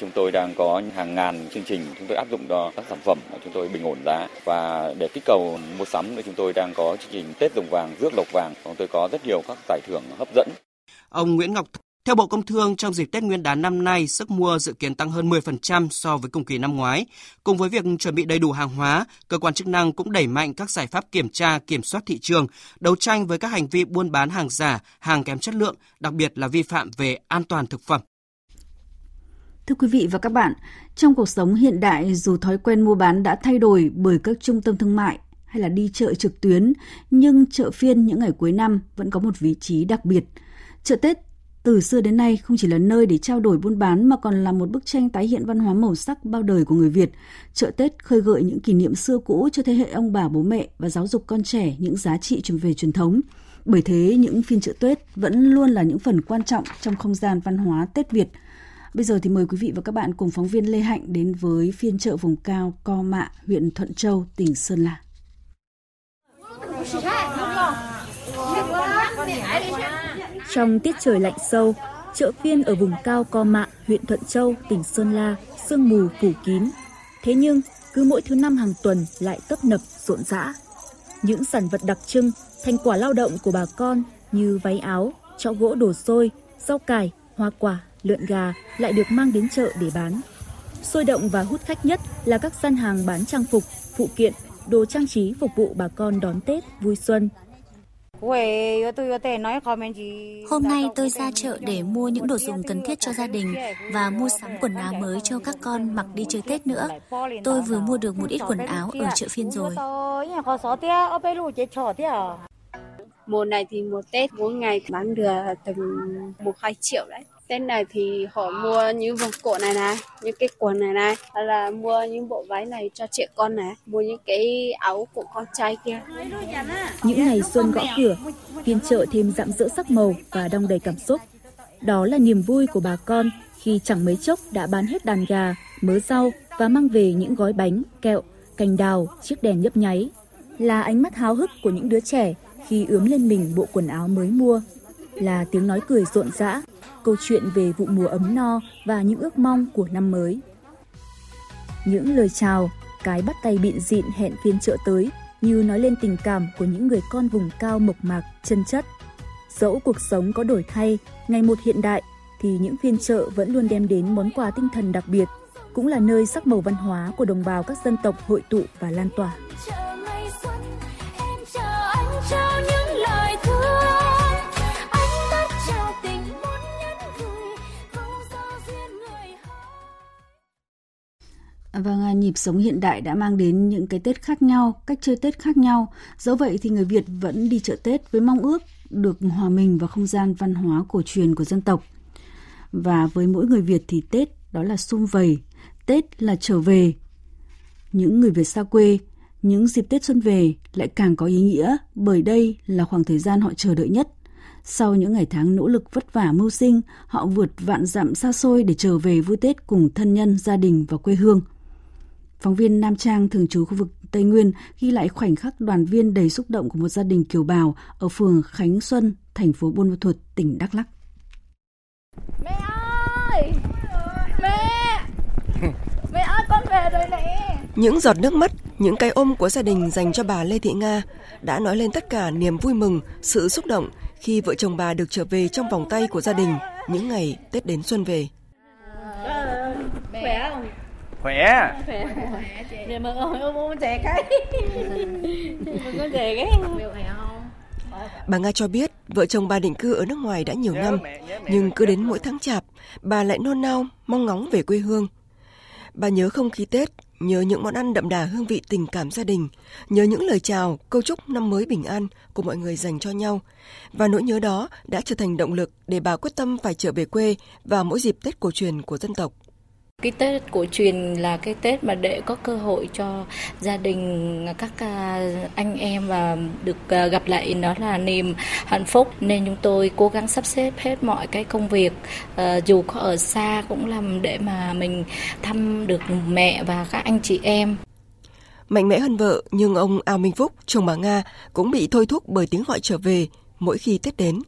Chúng 0.00 0.10
tôi 0.14 0.30
đang 0.32 0.54
có 0.54 0.82
hàng 0.94 1.14
ngàn 1.14 1.46
chương 1.54 1.64
trình 1.64 1.86
chúng 1.98 2.08
tôi 2.08 2.16
áp 2.16 2.26
dụng 2.30 2.46
cho 2.48 2.72
các 2.76 2.84
sản 2.88 2.98
phẩm 3.04 3.18
chúng 3.44 3.52
tôi 3.52 3.68
bình 3.68 3.82
ổn 3.82 3.98
giá 4.04 4.28
và 4.44 4.94
để 4.98 5.08
kích 5.08 5.24
cầu 5.26 5.58
mua 5.78 5.84
sắm 5.84 6.16
thì 6.16 6.22
chúng 6.22 6.34
tôi 6.34 6.52
đang 6.52 6.74
có 6.74 6.96
chương 6.96 7.12
trình 7.12 7.32
Tết 7.38 7.54
rồng 7.56 7.70
vàng, 7.70 7.94
rước 8.00 8.14
lộc 8.16 8.26
vàng. 8.32 8.54
Chúng 8.64 8.74
tôi 8.76 8.88
có 8.88 9.08
rất 9.12 9.26
nhiều 9.26 9.42
các 9.48 9.58
giải 9.68 9.80
thưởng 9.86 10.02
hấp 10.18 10.28
dẫn. 10.34 10.48
Ông 11.08 11.36
Nguyễn 11.36 11.54
Ngọc 11.54 11.66
theo 12.06 12.14
Bộ 12.14 12.26
Công 12.26 12.42
Thương, 12.42 12.76
trong 12.76 12.94
dịp 12.94 13.04
Tết 13.04 13.22
Nguyên 13.22 13.42
đán 13.42 13.62
năm 13.62 13.84
nay, 13.84 14.08
sức 14.08 14.30
mua 14.30 14.58
dự 14.58 14.72
kiến 14.72 14.94
tăng 14.94 15.10
hơn 15.10 15.30
10% 15.30 15.88
so 15.90 16.16
với 16.16 16.30
cùng 16.30 16.44
kỳ 16.44 16.58
năm 16.58 16.76
ngoái. 16.76 17.06
Cùng 17.44 17.56
với 17.56 17.68
việc 17.68 17.84
chuẩn 17.98 18.14
bị 18.14 18.24
đầy 18.24 18.38
đủ 18.38 18.52
hàng 18.52 18.68
hóa, 18.68 19.06
cơ 19.28 19.38
quan 19.38 19.54
chức 19.54 19.66
năng 19.66 19.92
cũng 19.92 20.12
đẩy 20.12 20.26
mạnh 20.26 20.54
các 20.54 20.70
giải 20.70 20.86
pháp 20.86 21.12
kiểm 21.12 21.28
tra, 21.28 21.58
kiểm 21.58 21.82
soát 21.82 22.02
thị 22.06 22.18
trường, 22.18 22.46
đấu 22.80 22.96
tranh 22.96 23.26
với 23.26 23.38
các 23.38 23.48
hành 23.48 23.66
vi 23.66 23.84
buôn 23.84 24.10
bán 24.10 24.30
hàng 24.30 24.50
giả, 24.50 24.80
hàng 24.98 25.24
kém 25.24 25.38
chất 25.38 25.54
lượng, 25.54 25.76
đặc 26.00 26.12
biệt 26.12 26.38
là 26.38 26.48
vi 26.48 26.62
phạm 26.62 26.90
về 26.96 27.18
an 27.28 27.44
toàn 27.44 27.66
thực 27.66 27.80
phẩm. 27.82 28.00
Thưa 29.66 29.74
quý 29.74 29.88
vị 29.88 30.08
và 30.10 30.18
các 30.18 30.32
bạn, 30.32 30.52
trong 30.96 31.14
cuộc 31.14 31.28
sống 31.28 31.54
hiện 31.54 31.80
đại 31.80 32.14
dù 32.14 32.36
thói 32.36 32.58
quen 32.58 32.80
mua 32.80 32.94
bán 32.94 33.22
đã 33.22 33.38
thay 33.42 33.58
đổi 33.58 33.90
bởi 33.94 34.18
các 34.24 34.36
trung 34.40 34.62
tâm 34.62 34.76
thương 34.76 34.96
mại 34.96 35.18
hay 35.44 35.62
là 35.62 35.68
đi 35.68 35.90
chợ 35.92 36.14
trực 36.14 36.40
tuyến, 36.40 36.72
nhưng 37.10 37.46
chợ 37.50 37.70
phiên 37.70 38.06
những 38.06 38.18
ngày 38.18 38.32
cuối 38.38 38.52
năm 38.52 38.80
vẫn 38.96 39.10
có 39.10 39.20
một 39.20 39.38
vị 39.38 39.54
trí 39.60 39.84
đặc 39.84 40.04
biệt. 40.04 40.24
Chợ 40.84 40.96
Tết 40.96 41.25
từ 41.66 41.80
xưa 41.80 42.00
đến 42.00 42.16
nay 42.16 42.36
không 42.36 42.56
chỉ 42.56 42.68
là 42.68 42.78
nơi 42.78 43.06
để 43.06 43.18
trao 43.18 43.40
đổi 43.40 43.58
buôn 43.58 43.78
bán 43.78 44.06
mà 44.08 44.16
còn 44.16 44.44
là 44.44 44.52
một 44.52 44.70
bức 44.70 44.86
tranh 44.86 45.08
tái 45.08 45.26
hiện 45.26 45.46
văn 45.46 45.58
hóa 45.58 45.74
màu 45.74 45.94
sắc 45.94 46.24
bao 46.24 46.42
đời 46.42 46.64
của 46.64 46.74
người 46.74 46.88
Việt. 46.88 47.10
Chợ 47.54 47.70
Tết 47.76 48.04
khơi 48.04 48.20
gợi 48.20 48.42
những 48.42 48.60
kỷ 48.60 48.72
niệm 48.72 48.94
xưa 48.94 49.18
cũ 49.18 49.48
cho 49.52 49.62
thế 49.62 49.74
hệ 49.74 49.90
ông 49.90 50.12
bà 50.12 50.28
bố 50.28 50.42
mẹ 50.42 50.68
và 50.78 50.88
giáo 50.88 51.06
dục 51.06 51.24
con 51.26 51.42
trẻ 51.42 51.74
những 51.78 51.96
giá 51.96 52.16
trị 52.16 52.40
truyền 52.40 52.58
về 52.58 52.74
truyền 52.74 52.92
thống. 52.92 53.20
Bởi 53.64 53.82
thế, 53.82 54.16
những 54.18 54.42
phiên 54.42 54.60
chợ 54.60 54.72
Tết 54.78 54.98
vẫn 55.16 55.50
luôn 55.50 55.70
là 55.70 55.82
những 55.82 55.98
phần 55.98 56.20
quan 56.20 56.44
trọng 56.44 56.64
trong 56.80 56.96
không 56.96 57.14
gian 57.14 57.40
văn 57.40 57.58
hóa 57.58 57.86
Tết 57.94 58.10
Việt. 58.10 58.28
Bây 58.94 59.04
giờ 59.04 59.18
thì 59.22 59.30
mời 59.30 59.46
quý 59.46 59.58
vị 59.60 59.72
và 59.74 59.82
các 59.82 59.92
bạn 59.92 60.14
cùng 60.14 60.30
phóng 60.30 60.48
viên 60.48 60.70
Lê 60.70 60.78
Hạnh 60.78 61.12
đến 61.12 61.34
với 61.34 61.72
phiên 61.72 61.98
chợ 61.98 62.16
vùng 62.16 62.36
cao 62.36 62.72
Co 62.84 63.02
Mạ, 63.02 63.30
huyện 63.46 63.70
Thuận 63.70 63.94
Châu, 63.94 64.26
tỉnh 64.36 64.54
Sơn 64.54 64.84
La. 64.84 65.00
Trong 70.56 70.80
tiết 70.80 70.94
trời 71.00 71.20
lạnh 71.20 71.36
sâu, 71.50 71.74
chợ 72.14 72.32
phiên 72.42 72.62
ở 72.62 72.74
vùng 72.74 72.92
cao 73.04 73.24
Co 73.24 73.44
Mạ, 73.44 73.68
huyện 73.86 74.06
Thuận 74.06 74.20
Châu, 74.28 74.54
tỉnh 74.68 74.82
Sơn 74.84 75.12
La, 75.12 75.36
sương 75.68 75.88
mù 75.88 76.08
phủ 76.20 76.30
kín. 76.44 76.70
Thế 77.22 77.34
nhưng, 77.34 77.60
cứ 77.92 78.04
mỗi 78.04 78.22
thứ 78.22 78.34
năm 78.34 78.56
hàng 78.56 78.72
tuần 78.82 79.06
lại 79.18 79.38
tấp 79.48 79.64
nập 79.64 79.80
rộn 80.06 80.24
rã. 80.24 80.54
Những 81.22 81.44
sản 81.44 81.68
vật 81.68 81.80
đặc 81.84 81.98
trưng, 82.06 82.30
thành 82.64 82.78
quả 82.78 82.96
lao 82.96 83.12
động 83.12 83.38
của 83.42 83.50
bà 83.52 83.64
con 83.76 84.02
như 84.32 84.60
váy 84.62 84.78
áo, 84.78 85.12
chõ 85.38 85.52
gỗ 85.52 85.74
đồ 85.74 85.92
xôi, 85.92 86.30
rau 86.58 86.78
cải, 86.78 87.10
hoa 87.36 87.50
quả, 87.58 87.78
lợn 88.02 88.26
gà 88.26 88.54
lại 88.78 88.92
được 88.92 89.06
mang 89.10 89.32
đến 89.32 89.48
chợ 89.48 89.72
để 89.80 89.90
bán. 89.94 90.20
Sôi 90.82 91.04
động 91.04 91.28
và 91.28 91.42
hút 91.42 91.60
khách 91.64 91.86
nhất 91.86 92.00
là 92.24 92.38
các 92.38 92.52
gian 92.62 92.76
hàng 92.76 93.06
bán 93.06 93.26
trang 93.26 93.44
phục, 93.44 93.62
phụ 93.96 94.08
kiện, 94.16 94.32
đồ 94.66 94.84
trang 94.84 95.06
trí 95.06 95.34
phục 95.40 95.50
vụ 95.56 95.74
bà 95.76 95.88
con 95.88 96.20
đón 96.20 96.40
Tết 96.40 96.64
vui 96.80 96.96
xuân. 96.96 97.28
Hôm 100.50 100.62
nay 100.62 100.84
tôi 100.94 101.10
ra 101.10 101.30
chợ 101.34 101.58
để 101.60 101.82
mua 101.82 102.08
những 102.08 102.26
đồ 102.26 102.38
dùng 102.38 102.62
cần 102.62 102.82
thiết 102.84 103.00
cho 103.00 103.12
gia 103.12 103.26
đình 103.26 103.54
và 103.92 104.10
mua 104.10 104.28
sắm 104.28 104.50
quần 104.60 104.74
áo 104.74 104.92
mới 104.92 105.20
cho 105.20 105.38
các 105.38 105.56
con 105.62 105.94
mặc 105.94 106.06
đi 106.14 106.24
chơi 106.28 106.42
Tết 106.42 106.66
nữa. 106.66 106.88
Tôi 107.44 107.62
vừa 107.62 107.80
mua 107.80 107.96
được 107.96 108.18
một 108.18 108.30
ít 108.30 108.40
quần 108.48 108.58
áo 108.58 108.90
ở 109.00 109.06
chợ 109.14 109.26
phiên 109.30 109.50
rồi. 109.50 109.74
Mùa 113.26 113.44
này 113.44 113.66
thì 113.70 113.82
một 113.82 114.10
Tết 114.10 114.32
mỗi 114.32 114.52
ngày 114.52 114.80
bán 114.90 115.14
được 115.14 115.32
tầm 115.64 115.74
một 116.44 116.52
hai 116.58 116.74
triệu 116.80 117.06
đấy. 117.10 117.24
Tết 117.48 117.62
này 117.62 117.84
thì 117.90 118.26
họ 118.32 118.50
mua 118.50 118.90
những 118.96 119.16
vòng 119.16 119.30
cổ 119.42 119.58
này 119.58 119.74
này, 119.74 119.96
những 120.22 120.34
cái 120.38 120.48
quần 120.58 120.80
này 120.80 120.92
này, 120.92 121.14
hay 121.34 121.44
là 121.44 121.70
mua 121.70 122.04
những 122.10 122.28
bộ 122.28 122.44
váy 122.48 122.66
này 122.66 122.90
cho 122.94 123.06
trẻ 123.10 123.26
con 123.34 123.56
này, 123.56 123.74
mua 123.86 124.00
những 124.00 124.20
cái 124.26 124.72
áo 124.72 125.08
của 125.14 125.24
con 125.34 125.44
trai 125.54 125.76
kia. 125.84 126.00
Những 127.02 127.24
ngày 127.24 127.42
xuân 127.42 127.70
gõ 127.70 127.82
cửa, 127.96 128.16
phiên 128.64 128.78
chợ 128.88 129.06
thêm 129.12 129.32
rạng 129.36 129.52
rỡ 129.52 129.68
sắc 129.76 129.90
màu 129.90 130.14
và 130.30 130.48
đong 130.48 130.68
đầy 130.68 130.78
cảm 130.78 130.98
xúc. 130.98 131.20
Đó 131.80 132.06
là 132.06 132.18
niềm 132.18 132.42
vui 132.42 132.66
của 132.66 132.80
bà 132.80 132.96
con 133.04 133.30
khi 133.58 133.80
chẳng 133.84 134.04
mấy 134.04 134.16
chốc 134.16 134.38
đã 134.50 134.66
bán 134.66 134.86
hết 134.86 135.04
đàn 135.04 135.24
gà, 135.28 135.54
mớ 135.80 135.98
rau 135.98 136.30
và 136.58 136.68
mang 136.68 136.88
về 136.88 137.12
những 137.12 137.34
gói 137.34 137.52
bánh, 137.52 137.82
kẹo, 138.02 138.22
cành 138.56 138.76
đào, 138.76 139.08
chiếc 139.22 139.42
đèn 139.42 139.60
nhấp 139.60 139.76
nháy. 139.76 140.10
Là 140.58 140.82
ánh 140.82 141.02
mắt 141.02 141.14
háo 141.14 141.34
hức 141.34 141.50
của 141.62 141.70
những 141.70 141.88
đứa 141.88 142.00
trẻ 142.00 142.34
khi 142.66 142.86
ướm 142.88 143.04
lên 143.04 143.28
mình 143.28 143.52
bộ 143.56 143.66
quần 143.72 143.88
áo 143.88 144.08
mới 144.08 144.26
mua. 144.26 144.60
Là 145.20 145.44
tiếng 145.50 145.66
nói 145.66 145.80
cười 145.88 146.04
rộn 146.04 146.30
rã, 146.32 146.62
câu 147.04 147.16
chuyện 147.26 147.42
về 147.54 147.72
vụ 147.72 147.86
mùa 147.86 148.06
ấm 148.06 148.34
no 148.34 148.60
và 148.84 149.02
những 149.02 149.20
ước 149.20 149.38
mong 149.38 149.66
của 149.74 149.88
năm 149.92 150.10
mới. 150.10 150.40
Những 151.86 152.16
lời 152.16 152.28
chào, 152.28 152.70
cái 153.04 153.22
bắt 153.22 153.36
tay 153.42 153.58
bịn 153.58 153.80
dịn 153.80 154.04
hẹn 154.16 154.32
phiên 154.44 154.60
chợ 154.60 154.76
tới 154.86 155.10
như 155.40 155.62
nói 155.62 155.78
lên 155.78 155.94
tình 156.00 156.16
cảm 156.24 156.46
của 156.58 156.64
những 156.64 156.88
người 156.88 157.00
con 157.10 157.28
vùng 157.28 157.50
cao 157.60 157.78
mộc 157.78 157.96
mạc, 158.02 158.22
chân 158.44 158.64
chất. 158.68 158.84
Dẫu 159.58 159.80
cuộc 159.84 160.00
sống 160.10 160.32
có 160.32 160.44
đổi 160.44 160.64
thay, 160.68 160.98
ngày 161.28 161.42
một 161.42 161.58
hiện 161.64 161.82
đại, 161.82 162.02
thì 162.40 162.58
những 162.60 162.76
phiên 162.82 162.98
chợ 162.98 163.30
vẫn 163.34 163.52
luôn 163.52 163.68
đem 163.68 163.88
đến 163.88 164.14
món 164.14 164.30
quà 164.30 164.50
tinh 164.50 164.68
thần 164.74 164.92
đặc 164.92 165.04
biệt, 165.08 165.28
cũng 165.72 165.86
là 165.86 165.98
nơi 165.98 166.26
sắc 166.26 166.46
màu 166.46 166.60
văn 166.60 166.74
hóa 166.74 167.12
của 167.16 167.24
đồng 167.24 167.44
bào 167.44 167.62
các 167.62 167.78
dân 167.84 167.96
tộc 168.02 168.14
hội 168.26 168.42
tụ 168.50 168.60
và 168.80 168.90
lan 168.90 169.08
tỏa. 169.16 169.34
Vâng, 181.78 182.02
à, 182.02 182.12
nhịp 182.12 182.32
sống 182.38 182.58
hiện 182.58 182.80
đại 182.80 183.00
đã 183.00 183.14
mang 183.14 183.36
đến 183.36 183.68
những 183.68 183.86
cái 183.86 184.00
Tết 184.00 184.22
khác 184.22 184.42
nhau, 184.42 184.80
cách 184.86 184.98
chơi 185.02 185.16
Tết 185.16 185.38
khác 185.38 185.56
nhau. 185.56 185.92
Dẫu 186.18 186.36
vậy 186.36 186.58
thì 186.62 186.70
người 186.70 186.84
Việt 186.84 187.04
vẫn 187.20 187.48
đi 187.48 187.60
chợ 187.60 187.76
Tết 187.82 188.12
với 188.12 188.20
mong 188.20 188.38
ước 188.38 188.62
được 188.90 189.18
hòa 189.20 189.48
mình 189.48 189.78
vào 189.78 189.88
không 189.88 190.06
gian 190.06 190.34
văn 190.34 190.54
hóa 190.54 190.84
cổ 190.88 191.02
truyền 191.02 191.34
của 191.34 191.44
dân 191.44 191.60
tộc. 191.60 191.84
Và 192.72 193.06
với 193.06 193.26
mỗi 193.26 193.46
người 193.46 193.60
Việt 193.60 193.82
thì 193.88 194.00
Tết 194.10 194.28
đó 194.52 194.62
là 194.62 194.76
sum 194.76 195.06
vầy, 195.06 195.38
Tết 195.86 196.22
là 196.22 196.36
trở 196.40 196.60
về. 196.60 196.92
Những 197.92 198.20
người 198.20 198.30
Việt 198.30 198.44
xa 198.44 198.62
quê, 198.62 198.98
những 199.42 199.66
dịp 199.66 199.86
Tết 199.88 200.04
xuân 200.04 200.20
về 200.20 200.54
lại 200.74 200.88
càng 200.88 201.16
có 201.16 201.26
ý 201.26 201.42
nghĩa 201.42 201.76
bởi 201.94 202.22
đây 202.22 202.56
là 202.66 202.84
khoảng 202.84 203.04
thời 203.04 203.18
gian 203.18 203.40
họ 203.40 203.52
chờ 203.56 203.74
đợi 203.74 203.88
nhất. 203.88 204.08
Sau 204.64 204.94
những 204.94 205.12
ngày 205.12 205.26
tháng 205.26 205.56
nỗ 205.56 205.68
lực 205.68 205.94
vất 205.94 206.12
vả 206.12 206.32
mưu 206.32 206.50
sinh, 206.50 206.80
họ 207.06 207.26
vượt 207.26 207.50
vạn 207.58 207.86
dặm 207.86 208.14
xa 208.14 208.32
xôi 208.32 208.62
để 208.62 208.74
trở 208.74 208.98
về 208.98 209.20
vui 209.20 209.36
Tết 209.36 209.66
cùng 209.66 209.88
thân 209.94 210.14
nhân, 210.14 210.38
gia 210.38 210.56
đình 210.56 210.84
và 210.88 210.96
quê 210.96 211.14
hương– 211.14 211.40
Phóng 212.46 212.54
viên 212.54 212.80
Nam 212.80 212.96
Trang 212.96 213.28
thường 213.28 213.48
trú 213.48 213.64
khu 213.64 213.76
vực 213.76 213.88
Tây 214.10 214.22
Nguyên 214.22 214.52
ghi 214.80 214.90
lại 214.90 215.08
khoảnh 215.08 215.36
khắc 215.36 215.60
đoàn 215.60 215.84
viên 215.84 216.14
đầy 216.14 216.30
xúc 216.30 216.46
động 216.48 216.68
của 216.68 216.78
một 216.78 216.88
gia 216.88 217.02
đình 217.02 217.24
kiều 217.24 217.44
bào 217.44 217.76
ở 217.98 218.08
phường 218.08 218.42
Khánh 218.42 218.80
Xuân, 218.80 219.14
thành 219.34 219.52
phố 219.52 219.70
Buôn 219.70 219.90
Ma 219.90 219.96
Thuột, 220.00 220.16
tỉnh 220.34 220.58
Đắk 220.58 220.74
Lắk. 220.74 220.86
Mẹ 222.44 222.58
ơi! 223.32 223.52
Mẹ! 224.42 225.00
Mẹ 226.12 226.20
ơi, 226.20 226.44
con 226.48 226.64
về 226.70 226.88
rồi 226.92 227.02
nè! 227.10 227.58
Những 227.76 228.00
giọt 228.00 228.18
nước 228.18 228.32
mắt, 228.32 228.52
những 228.78 228.96
cái 228.96 229.10
ôm 229.10 229.34
của 229.38 229.48
gia 229.48 229.62
đình 229.62 229.90
dành 229.90 230.12
cho 230.12 230.24
bà 230.24 230.44
Lê 230.44 230.58
Thị 230.58 230.72
Nga 230.72 231.02
đã 231.42 231.58
nói 231.58 231.76
lên 231.76 231.90
tất 231.92 232.10
cả 232.10 232.30
niềm 232.30 232.58
vui 232.58 232.74
mừng, 232.74 233.00
sự 233.22 233.48
xúc 233.48 233.66
động 233.66 233.90
khi 234.20 234.40
vợ 234.40 234.54
chồng 234.54 234.76
bà 234.76 234.94
được 234.94 235.10
trở 235.10 235.24
về 235.24 235.48
trong 235.48 235.68
vòng 235.70 235.86
tay 235.90 236.06
của 236.06 236.20
gia 236.20 236.32
đình 236.32 236.54
những 236.88 237.08
ngày 237.08 237.38
Tết 237.52 237.66
đến 237.66 237.82
xuân 237.82 238.04
về. 238.04 238.28
Khỏe 240.12 240.50
không? 240.50 240.66
Khỏe 241.22 241.72
khỏe 241.86 242.06
dạ 242.88 242.98
mừng 242.98 243.16
ơi 243.16 243.40
ôm 243.40 243.54
ôm 243.54 243.78
chè 243.80 244.00
cái 244.04 244.24
mừng 245.64 245.98
con 245.98 246.12
chè 246.12 246.34
cái 246.36 246.46
Bà 248.28 248.38
Nga 248.38 248.52
cho 248.52 248.68
biết 248.68 248.92
vợ 249.08 249.26
chồng 249.26 249.48
bà 249.48 249.58
định 249.58 249.74
cư 249.74 249.94
ở 249.94 250.04
nước 250.06 250.18
ngoài 250.18 250.44
đã 250.44 250.52
nhiều 250.54 250.74
năm, 250.74 250.98
nhưng 251.48 251.70
cứ 251.70 251.86
đến 251.86 252.02
mỗi 252.02 252.18
tháng 252.18 252.38
chạp, 252.38 252.64
bà 253.02 253.22
lại 253.22 253.38
nôn 253.38 253.60
nao, 253.60 253.86
mong 254.06 254.26
ngóng 254.26 254.48
về 254.52 254.62
quê 254.62 254.78
hương. 254.78 255.06
Bà 255.94 256.08
nhớ 256.08 256.28
không 256.28 256.50
khí 256.50 256.64
Tết, 256.64 256.90
nhớ 257.20 257.40
những 257.40 257.62
món 257.62 257.74
ăn 257.74 257.94
đậm 257.94 258.08
đà 258.08 258.24
hương 258.24 258.46
vị 258.46 258.62
tình 258.68 258.86
cảm 258.86 259.10
gia 259.10 259.24
đình, 259.24 259.48
nhớ 259.88 260.02
những 260.02 260.22
lời 260.22 260.40
chào, 260.40 260.78
câu 260.90 261.02
chúc 261.02 261.28
năm 261.28 261.50
mới 261.50 261.66
bình 261.66 261.84
an 261.84 262.06
của 262.32 262.42
mọi 262.42 262.56
người 262.56 262.76
dành 262.76 262.98
cho 262.98 263.10
nhau. 263.10 263.40
Và 263.92 264.08
nỗi 264.08 264.22
nhớ 264.22 264.38
đó 264.40 264.68
đã 264.84 265.00
trở 265.00 265.14
thành 265.14 265.36
động 265.36 265.52
lực 265.52 265.70
để 265.86 266.00
bà 266.00 266.16
quyết 266.16 266.36
tâm 266.36 266.58
phải 266.62 266.74
trở 266.74 266.92
về 266.92 267.04
quê 267.04 267.36
vào 267.64 267.84
mỗi 267.84 268.00
dịp 268.00 268.16
Tết 268.22 268.40
cổ 268.40 268.50
truyền 268.50 268.82
của 268.82 268.98
dân 268.98 269.14
tộc. 269.14 269.32
Cái 270.06 270.12
Tết 270.18 270.42
cổ 270.50 270.64
truyền 270.70 270.96
là 271.14 271.36
cái 271.36 271.54
Tết 271.54 271.84
mà 271.84 271.94
để 271.94 272.20
có 272.26 272.34
cơ 272.34 272.56
hội 272.56 272.88
cho 272.92 273.24
gia 273.60 273.76
đình 273.76 274.46
các 274.58 274.72
à, 274.78 275.30
anh 275.54 275.76
em 275.76 276.08
và 276.08 276.36
được 276.64 276.76
à, 276.88 277.06
gặp 277.06 277.22
lại 277.26 277.54
đó 277.54 277.74
là 277.78 277.98
niềm 277.98 278.34
hạnh 278.66 278.84
phúc 278.84 279.08
nên 279.20 279.46
chúng 279.46 279.56
tôi 279.62 279.90
cố 279.96 280.08
gắng 280.08 280.28
sắp 280.28 280.46
xếp 280.46 280.72
hết 280.76 281.04
mọi 281.04 281.26
cái 281.26 281.44
công 281.44 281.68
việc 281.68 281.92
à, 282.36 282.56
dù 282.56 282.82
có 282.86 283.00
ở 283.00 283.16
xa 283.16 283.62
cũng 283.68 283.86
làm 283.86 284.22
để 284.22 284.38
mà 284.38 284.72
mình 284.72 285.04
thăm 285.42 285.86
được 285.86 286.00
mẹ 286.28 286.64
và 286.64 286.86
các 286.90 287.04
anh 287.04 287.20
chị 287.22 287.40
em. 287.42 287.76
Mạnh 288.68 288.88
mẽ 288.88 288.98
hơn 288.98 289.16
vợ 289.16 289.42
nhưng 289.50 289.74
ông 289.74 290.00
Ao 290.04 290.18
Minh 290.18 290.32
Phúc, 290.32 290.52
chồng 290.66 290.86
bà 290.86 290.94
Nga 290.94 291.22
cũng 291.52 291.70
bị 291.70 291.88
thôi 291.90 292.06
thúc 292.06 292.28
bởi 292.28 292.46
tiếng 292.50 292.62
gọi 292.66 292.80
trở 292.80 292.98
về 292.98 293.26
mỗi 293.58 293.78
khi 293.78 293.98
Tết 293.98 294.16
đến. 294.16 294.38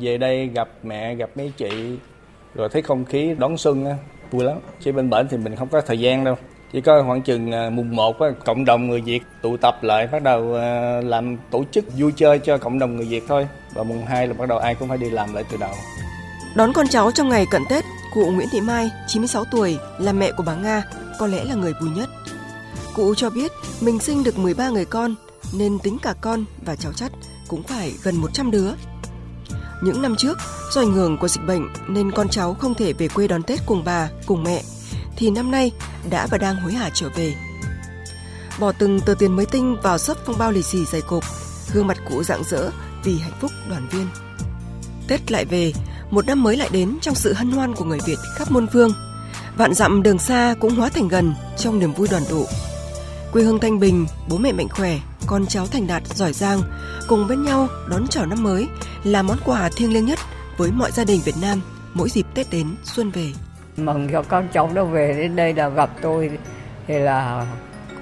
Về 0.00 0.18
đây 0.18 0.46
gặp 0.46 0.68
mẹ, 0.82 1.14
gặp 1.14 1.30
mấy 1.36 1.52
chị 1.56 1.70
rồi 2.54 2.68
thấy 2.72 2.82
không 2.82 3.04
khí 3.04 3.34
đón 3.38 3.56
xuân 3.56 3.84
vui 4.32 4.44
lắm 4.44 4.56
chứ 4.80 4.92
bên 4.92 5.10
bển 5.10 5.28
thì 5.28 5.36
mình 5.36 5.56
không 5.56 5.68
có 5.68 5.80
thời 5.80 5.98
gian 5.98 6.24
đâu 6.24 6.36
chỉ 6.72 6.80
có 6.80 7.02
khoảng 7.06 7.22
chừng 7.22 7.52
à, 7.52 7.70
mùng 7.70 7.96
1 7.96 8.20
á, 8.20 8.26
cộng 8.44 8.64
đồng 8.64 8.88
người 8.88 9.00
Việt 9.00 9.20
tụ 9.42 9.56
tập 9.56 9.82
lại 9.82 10.06
bắt 10.06 10.22
đầu 10.22 10.54
à, 10.54 11.00
làm 11.04 11.36
tổ 11.50 11.64
chức 11.70 11.84
vui 11.98 12.12
chơi 12.16 12.38
cho 12.38 12.58
cộng 12.58 12.78
đồng 12.78 12.96
người 12.96 13.06
Việt 13.06 13.24
thôi 13.28 13.46
và 13.74 13.82
mùng 13.82 14.06
2 14.06 14.26
là 14.26 14.34
bắt 14.34 14.48
đầu 14.48 14.58
ai 14.58 14.74
cũng 14.74 14.88
phải 14.88 14.98
đi 14.98 15.10
làm 15.10 15.34
lại 15.34 15.44
từ 15.50 15.56
đầu 15.56 15.72
Đón 16.54 16.72
con 16.72 16.88
cháu 16.88 17.10
trong 17.12 17.28
ngày 17.28 17.46
cận 17.50 17.62
Tết, 17.68 17.84
cụ 18.14 18.30
Nguyễn 18.30 18.48
Thị 18.52 18.60
Mai, 18.60 18.90
96 19.06 19.44
tuổi, 19.44 19.78
là 19.98 20.12
mẹ 20.12 20.32
của 20.36 20.42
bà 20.46 20.54
Nga, 20.54 20.84
có 21.18 21.26
lẽ 21.26 21.44
là 21.44 21.54
người 21.54 21.72
vui 21.80 21.90
nhất. 21.90 22.08
Cụ 22.94 23.14
cho 23.14 23.30
biết 23.30 23.52
mình 23.80 23.98
sinh 23.98 24.24
được 24.24 24.38
13 24.38 24.68
người 24.68 24.84
con, 24.84 25.14
nên 25.54 25.78
tính 25.78 25.98
cả 26.02 26.14
con 26.20 26.44
và 26.66 26.76
cháu 26.76 26.92
chắt 26.92 27.12
cũng 27.48 27.62
phải 27.62 27.92
gần 28.02 28.16
100 28.16 28.50
đứa. 28.50 28.70
Những 29.82 30.02
năm 30.02 30.16
trước, 30.16 30.38
do 30.70 30.80
ảnh 30.80 30.92
hưởng 30.92 31.18
của 31.18 31.28
dịch 31.28 31.46
bệnh 31.46 31.68
nên 31.88 32.12
con 32.12 32.28
cháu 32.28 32.54
không 32.54 32.74
thể 32.74 32.92
về 32.92 33.08
quê 33.08 33.28
đón 33.28 33.42
Tết 33.42 33.60
cùng 33.66 33.84
bà, 33.84 34.08
cùng 34.26 34.44
mẹ, 34.44 34.62
thì 35.16 35.30
năm 35.30 35.50
nay 35.50 35.70
đã 36.10 36.26
và 36.30 36.38
đang 36.38 36.56
hối 36.56 36.72
hả 36.72 36.90
trở 36.94 37.08
về. 37.16 37.34
Bỏ 38.60 38.72
từng 38.72 39.00
tờ 39.00 39.14
tiền 39.14 39.36
mới 39.36 39.46
tinh 39.46 39.76
vào 39.82 39.98
sấp 39.98 40.16
phong 40.26 40.38
bao 40.38 40.52
lì 40.52 40.62
xì 40.62 40.84
dày 40.84 41.00
cộp, 41.00 41.24
gương 41.72 41.86
mặt 41.86 41.98
cũ 42.10 42.22
rạng 42.22 42.42
rỡ 42.44 42.70
vì 43.04 43.18
hạnh 43.18 43.38
phúc 43.40 43.50
đoàn 43.68 43.88
viên. 43.90 44.06
Tết 45.08 45.32
lại 45.32 45.44
về, 45.44 45.72
một 46.10 46.26
năm 46.26 46.42
mới 46.42 46.56
lại 46.56 46.68
đến 46.72 46.98
trong 47.00 47.14
sự 47.14 47.32
hân 47.32 47.50
hoan 47.50 47.74
của 47.74 47.84
người 47.84 48.00
Việt 48.06 48.18
khắp 48.36 48.50
muôn 48.50 48.66
phương. 48.72 48.92
Vạn 49.56 49.74
dặm 49.74 50.02
đường 50.02 50.18
xa 50.18 50.54
cũng 50.60 50.74
hóa 50.74 50.88
thành 50.88 51.08
gần 51.08 51.34
trong 51.58 51.78
niềm 51.78 51.92
vui 51.92 52.08
đoàn 52.10 52.22
tụ. 52.30 52.46
Quê 53.32 53.42
hương 53.42 53.58
thanh 53.58 53.80
bình, 53.80 54.06
bố 54.28 54.38
mẹ 54.38 54.52
mạnh 54.52 54.68
khỏe, 54.68 54.98
con 55.32 55.46
cháu 55.46 55.66
thành 55.66 55.86
đạt 55.86 56.02
giỏi 56.06 56.32
giang 56.32 56.60
cùng 57.08 57.28
bên 57.28 57.42
nhau 57.42 57.68
đón 57.88 58.06
chào 58.10 58.26
năm 58.26 58.42
mới 58.42 58.68
là 59.04 59.22
món 59.22 59.36
quà 59.44 59.70
thiêng 59.76 59.92
liêng 59.92 60.06
nhất 60.06 60.18
với 60.56 60.70
mọi 60.70 60.90
gia 60.92 61.04
đình 61.04 61.20
Việt 61.24 61.34
Nam 61.42 61.60
mỗi 61.94 62.08
dịp 62.08 62.26
Tết 62.34 62.50
đến 62.50 62.66
xuân 62.84 63.10
về. 63.10 63.32
Mừng 63.76 64.08
cho 64.12 64.22
con 64.22 64.48
cháu 64.52 64.70
nó 64.74 64.84
về 64.84 65.14
đến 65.18 65.36
đây 65.36 65.54
là 65.54 65.68
gặp 65.68 65.90
tôi 66.02 66.30
thì 66.86 66.98
là 66.98 67.46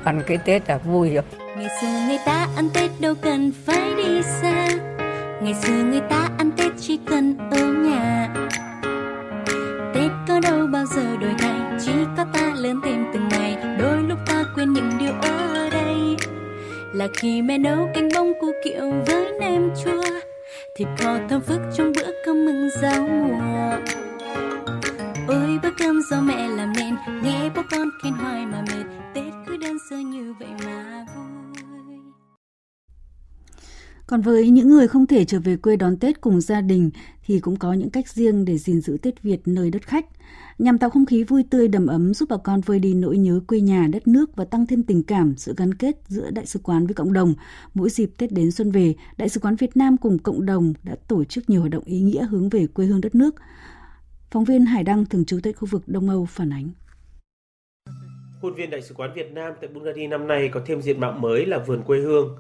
ăn 0.05 0.23
cái 0.27 0.39
Tết 0.39 0.69
là 0.69 0.79
vui 0.79 1.11
rồi. 1.11 1.25
Ngày 1.57 1.69
xưa 1.81 2.07
người 2.07 2.19
ta 2.27 2.49
ăn 2.57 2.71
Tết 2.75 2.91
đâu 3.01 3.15
cần 3.23 3.53
phải 3.67 3.95
đi 3.95 4.23
xa 4.23 4.69
ngày 5.43 5.55
xưa 5.55 5.83
người 5.85 6.01
ta 6.11 6.29
ăn 6.39 6.51
tết 6.57 6.73
chỉ 6.81 6.99
cần 7.07 7.37
ở 7.51 7.67
nhà 7.67 8.29
tết 9.95 10.11
có 10.29 10.41
đâu 10.41 10.67
bao 10.67 10.87
giờ 10.87 11.17
đổi 11.21 11.35
thay 11.39 11.79
chỉ 11.85 11.93
có 12.17 12.25
ta 12.33 12.53
lớn 12.57 12.81
thêm 12.85 13.07
từng 13.13 13.29
ngày 13.29 13.57
đôi 13.79 14.03
lúc 14.03 14.19
ta 14.27 14.45
quên 14.55 14.73
những 14.73 14.91
điều 14.99 15.13
đây 15.23 15.70
là 16.93 17.09
khi 17.15 17.43
mẹ 17.43 17.59
nấu 17.59 17.91
canh 17.95 18.09
bông 18.15 18.33
cu 18.41 18.47
kiệu 18.65 18.93
với 19.07 19.33
nem 19.41 19.71
chua, 19.85 20.03
thịt 20.75 20.89
kho 20.99 21.19
thơm 21.29 21.41
phức 21.41 21.61
trong 21.75 21.93
bữa 21.97 22.11
cơm 22.25 22.45
mừng 22.45 22.69
giao 22.83 23.09
mùa. 23.09 23.77
Ôi, 25.29 25.59
bữa 25.63 25.71
cơm 25.79 26.01
do 26.11 26.21
mẹ 26.21 26.49
làm 26.49 26.73
nên, 26.77 26.97
nghe 27.23 27.51
bố 27.57 27.63
con 27.71 27.89
khen 28.03 28.13
hoài 28.13 28.47
mà 28.47 28.65
mệt. 28.69 28.85
Tết 29.15 29.33
cứ 29.47 29.57
đơn 29.57 29.77
sơ 29.91 29.97
như 29.97 30.35
vậy 30.39 30.49
mà. 30.67 30.80
Còn 34.11 34.21
với 34.21 34.51
những 34.51 34.71
người 34.71 34.89
không 34.89 35.07
thể 35.07 35.25
trở 35.25 35.41
về 35.41 35.57
quê 35.57 35.77
đón 35.77 35.97
Tết 35.97 36.21
cùng 36.21 36.41
gia 36.41 36.61
đình 36.61 36.91
thì 37.27 37.41
cũng 37.41 37.57
có 37.57 37.73
những 37.73 37.91
cách 37.91 38.09
riêng 38.09 38.45
để 38.45 38.59
gìn 38.59 38.81
giữ 38.81 38.97
Tết 39.03 39.23
Việt 39.23 39.41
nơi 39.47 39.71
đất 39.71 39.87
khách. 39.87 40.07
Nhằm 40.59 40.79
tạo 40.79 40.91
không 40.91 41.07
khí 41.07 41.25
vui 41.25 41.45
tươi 41.51 41.69
đầm 41.69 41.87
ấm 41.87 42.15
giúp 42.15 42.29
bà 42.29 42.37
con 42.37 42.61
vơi 42.61 42.79
đi 42.79 42.95
nỗi 42.95 43.19
nhớ 43.19 43.41
quê 43.47 43.61
nhà, 43.61 43.87
đất 43.93 44.09
nước 44.09 44.37
và 44.37 44.45
tăng 44.45 44.67
thêm 44.67 44.83
tình 44.83 45.03
cảm, 45.03 45.37
sự 45.37 45.55
gắn 45.57 45.75
kết 45.75 45.97
giữa 46.09 46.31
Đại 46.31 46.47
sứ 46.47 46.59
quán 46.63 46.87
với 46.87 46.95
cộng 46.95 47.13
đồng. 47.13 47.35
Mỗi 47.75 47.91
dịp 47.91 48.11
Tết 48.17 48.33
đến 48.33 48.51
xuân 48.51 48.71
về, 48.71 48.95
Đại 49.17 49.29
sứ 49.29 49.41
quán 49.41 49.57
Việt 49.57 49.77
Nam 49.77 49.97
cùng 49.97 50.19
cộng 50.19 50.47
đồng 50.47 50.73
đã 50.83 50.97
tổ 51.09 51.25
chức 51.25 51.51
nhiều 51.51 51.61
hoạt 51.61 51.73
động 51.73 51.85
ý 51.85 52.01
nghĩa 52.01 52.27
hướng 52.27 52.49
về 52.49 52.67
quê 52.67 52.87
hương 52.87 53.01
đất 53.01 53.15
nước. 53.15 53.35
Phóng 54.31 54.45
viên 54.45 54.65
Hải 54.67 54.85
Đăng 54.85 55.07
thường 55.07 55.25
trú 55.25 55.39
tại 55.43 55.53
khu 55.53 55.69
vực 55.71 55.83
Đông 55.87 56.09
Âu 56.09 56.25
phản 56.25 56.53
ánh. 56.53 56.69
Khuôn 58.43 58.55
viên 58.55 58.71
Đại 58.71 58.83
sứ 58.83 58.95
quán 58.95 59.11
Việt 59.15 59.33
Nam 59.33 59.53
tại 59.61 59.71
Bulgaria 59.75 60.07
năm 60.07 60.27
nay 60.27 60.51
có 60.53 60.61
thêm 60.67 60.83
diện 60.83 61.01
mạo 61.01 61.13
mới 61.13 61.47
là 61.47 61.59
vườn 61.59 61.83
quê 61.83 61.99
hương. 61.99 62.37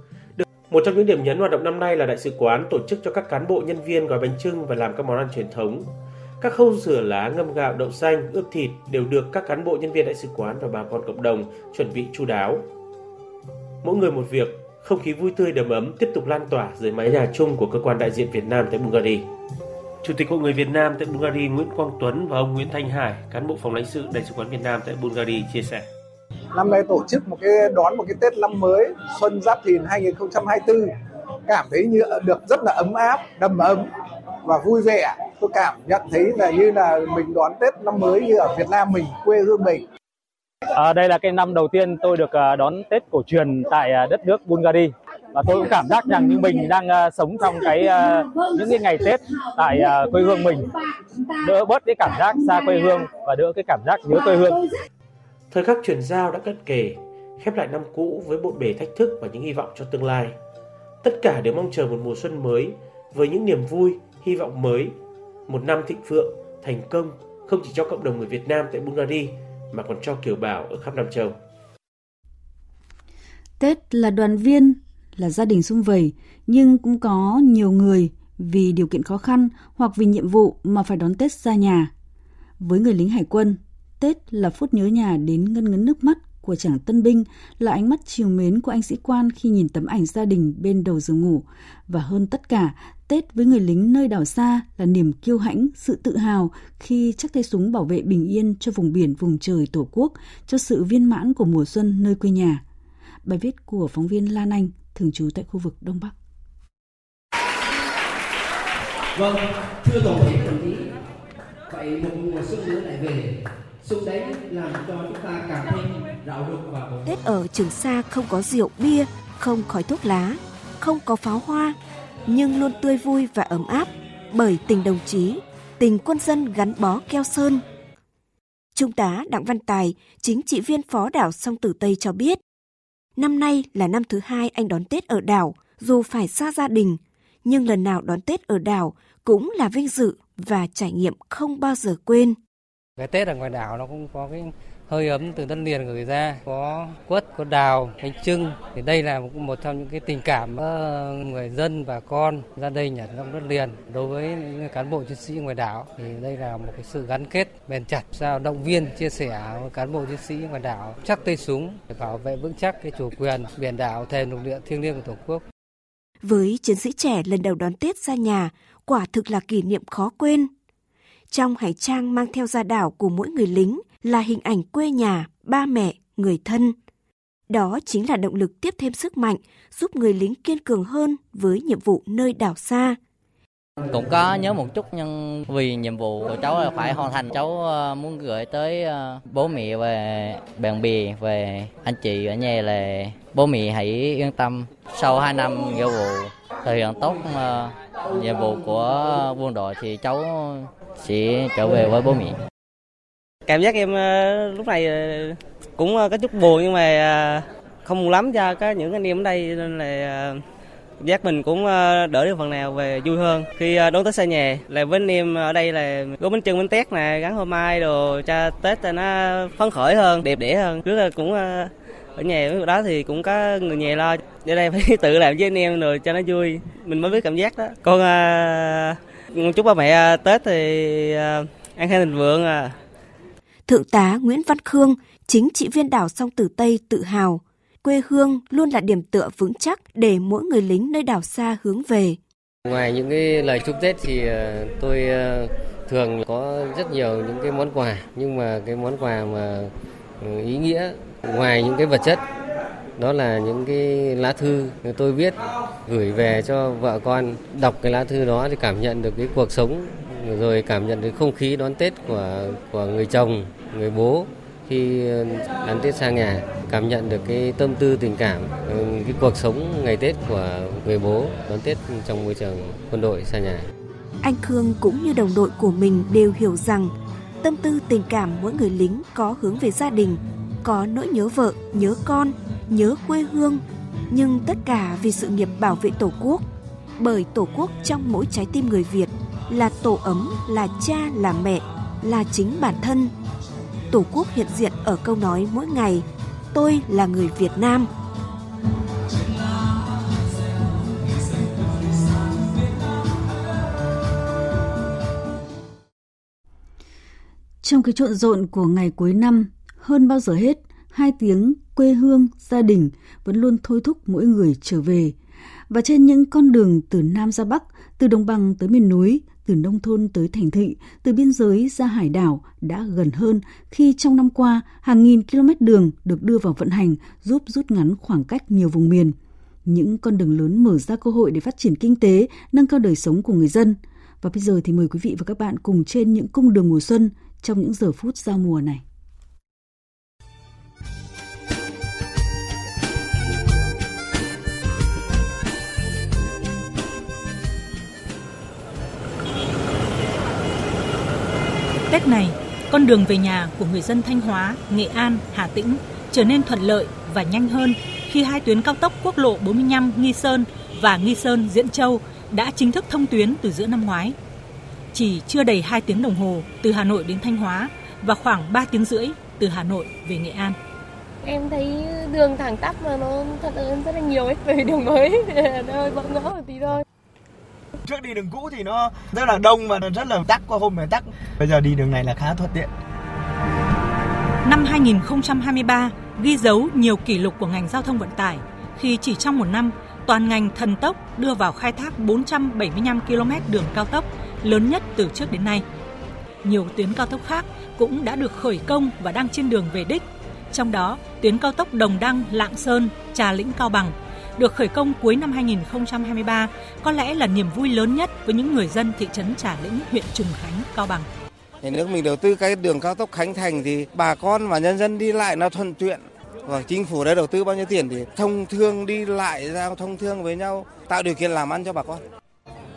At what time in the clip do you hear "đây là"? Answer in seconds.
40.92-41.18, 148.82-149.20, 156.22-156.56, 215.52-216.04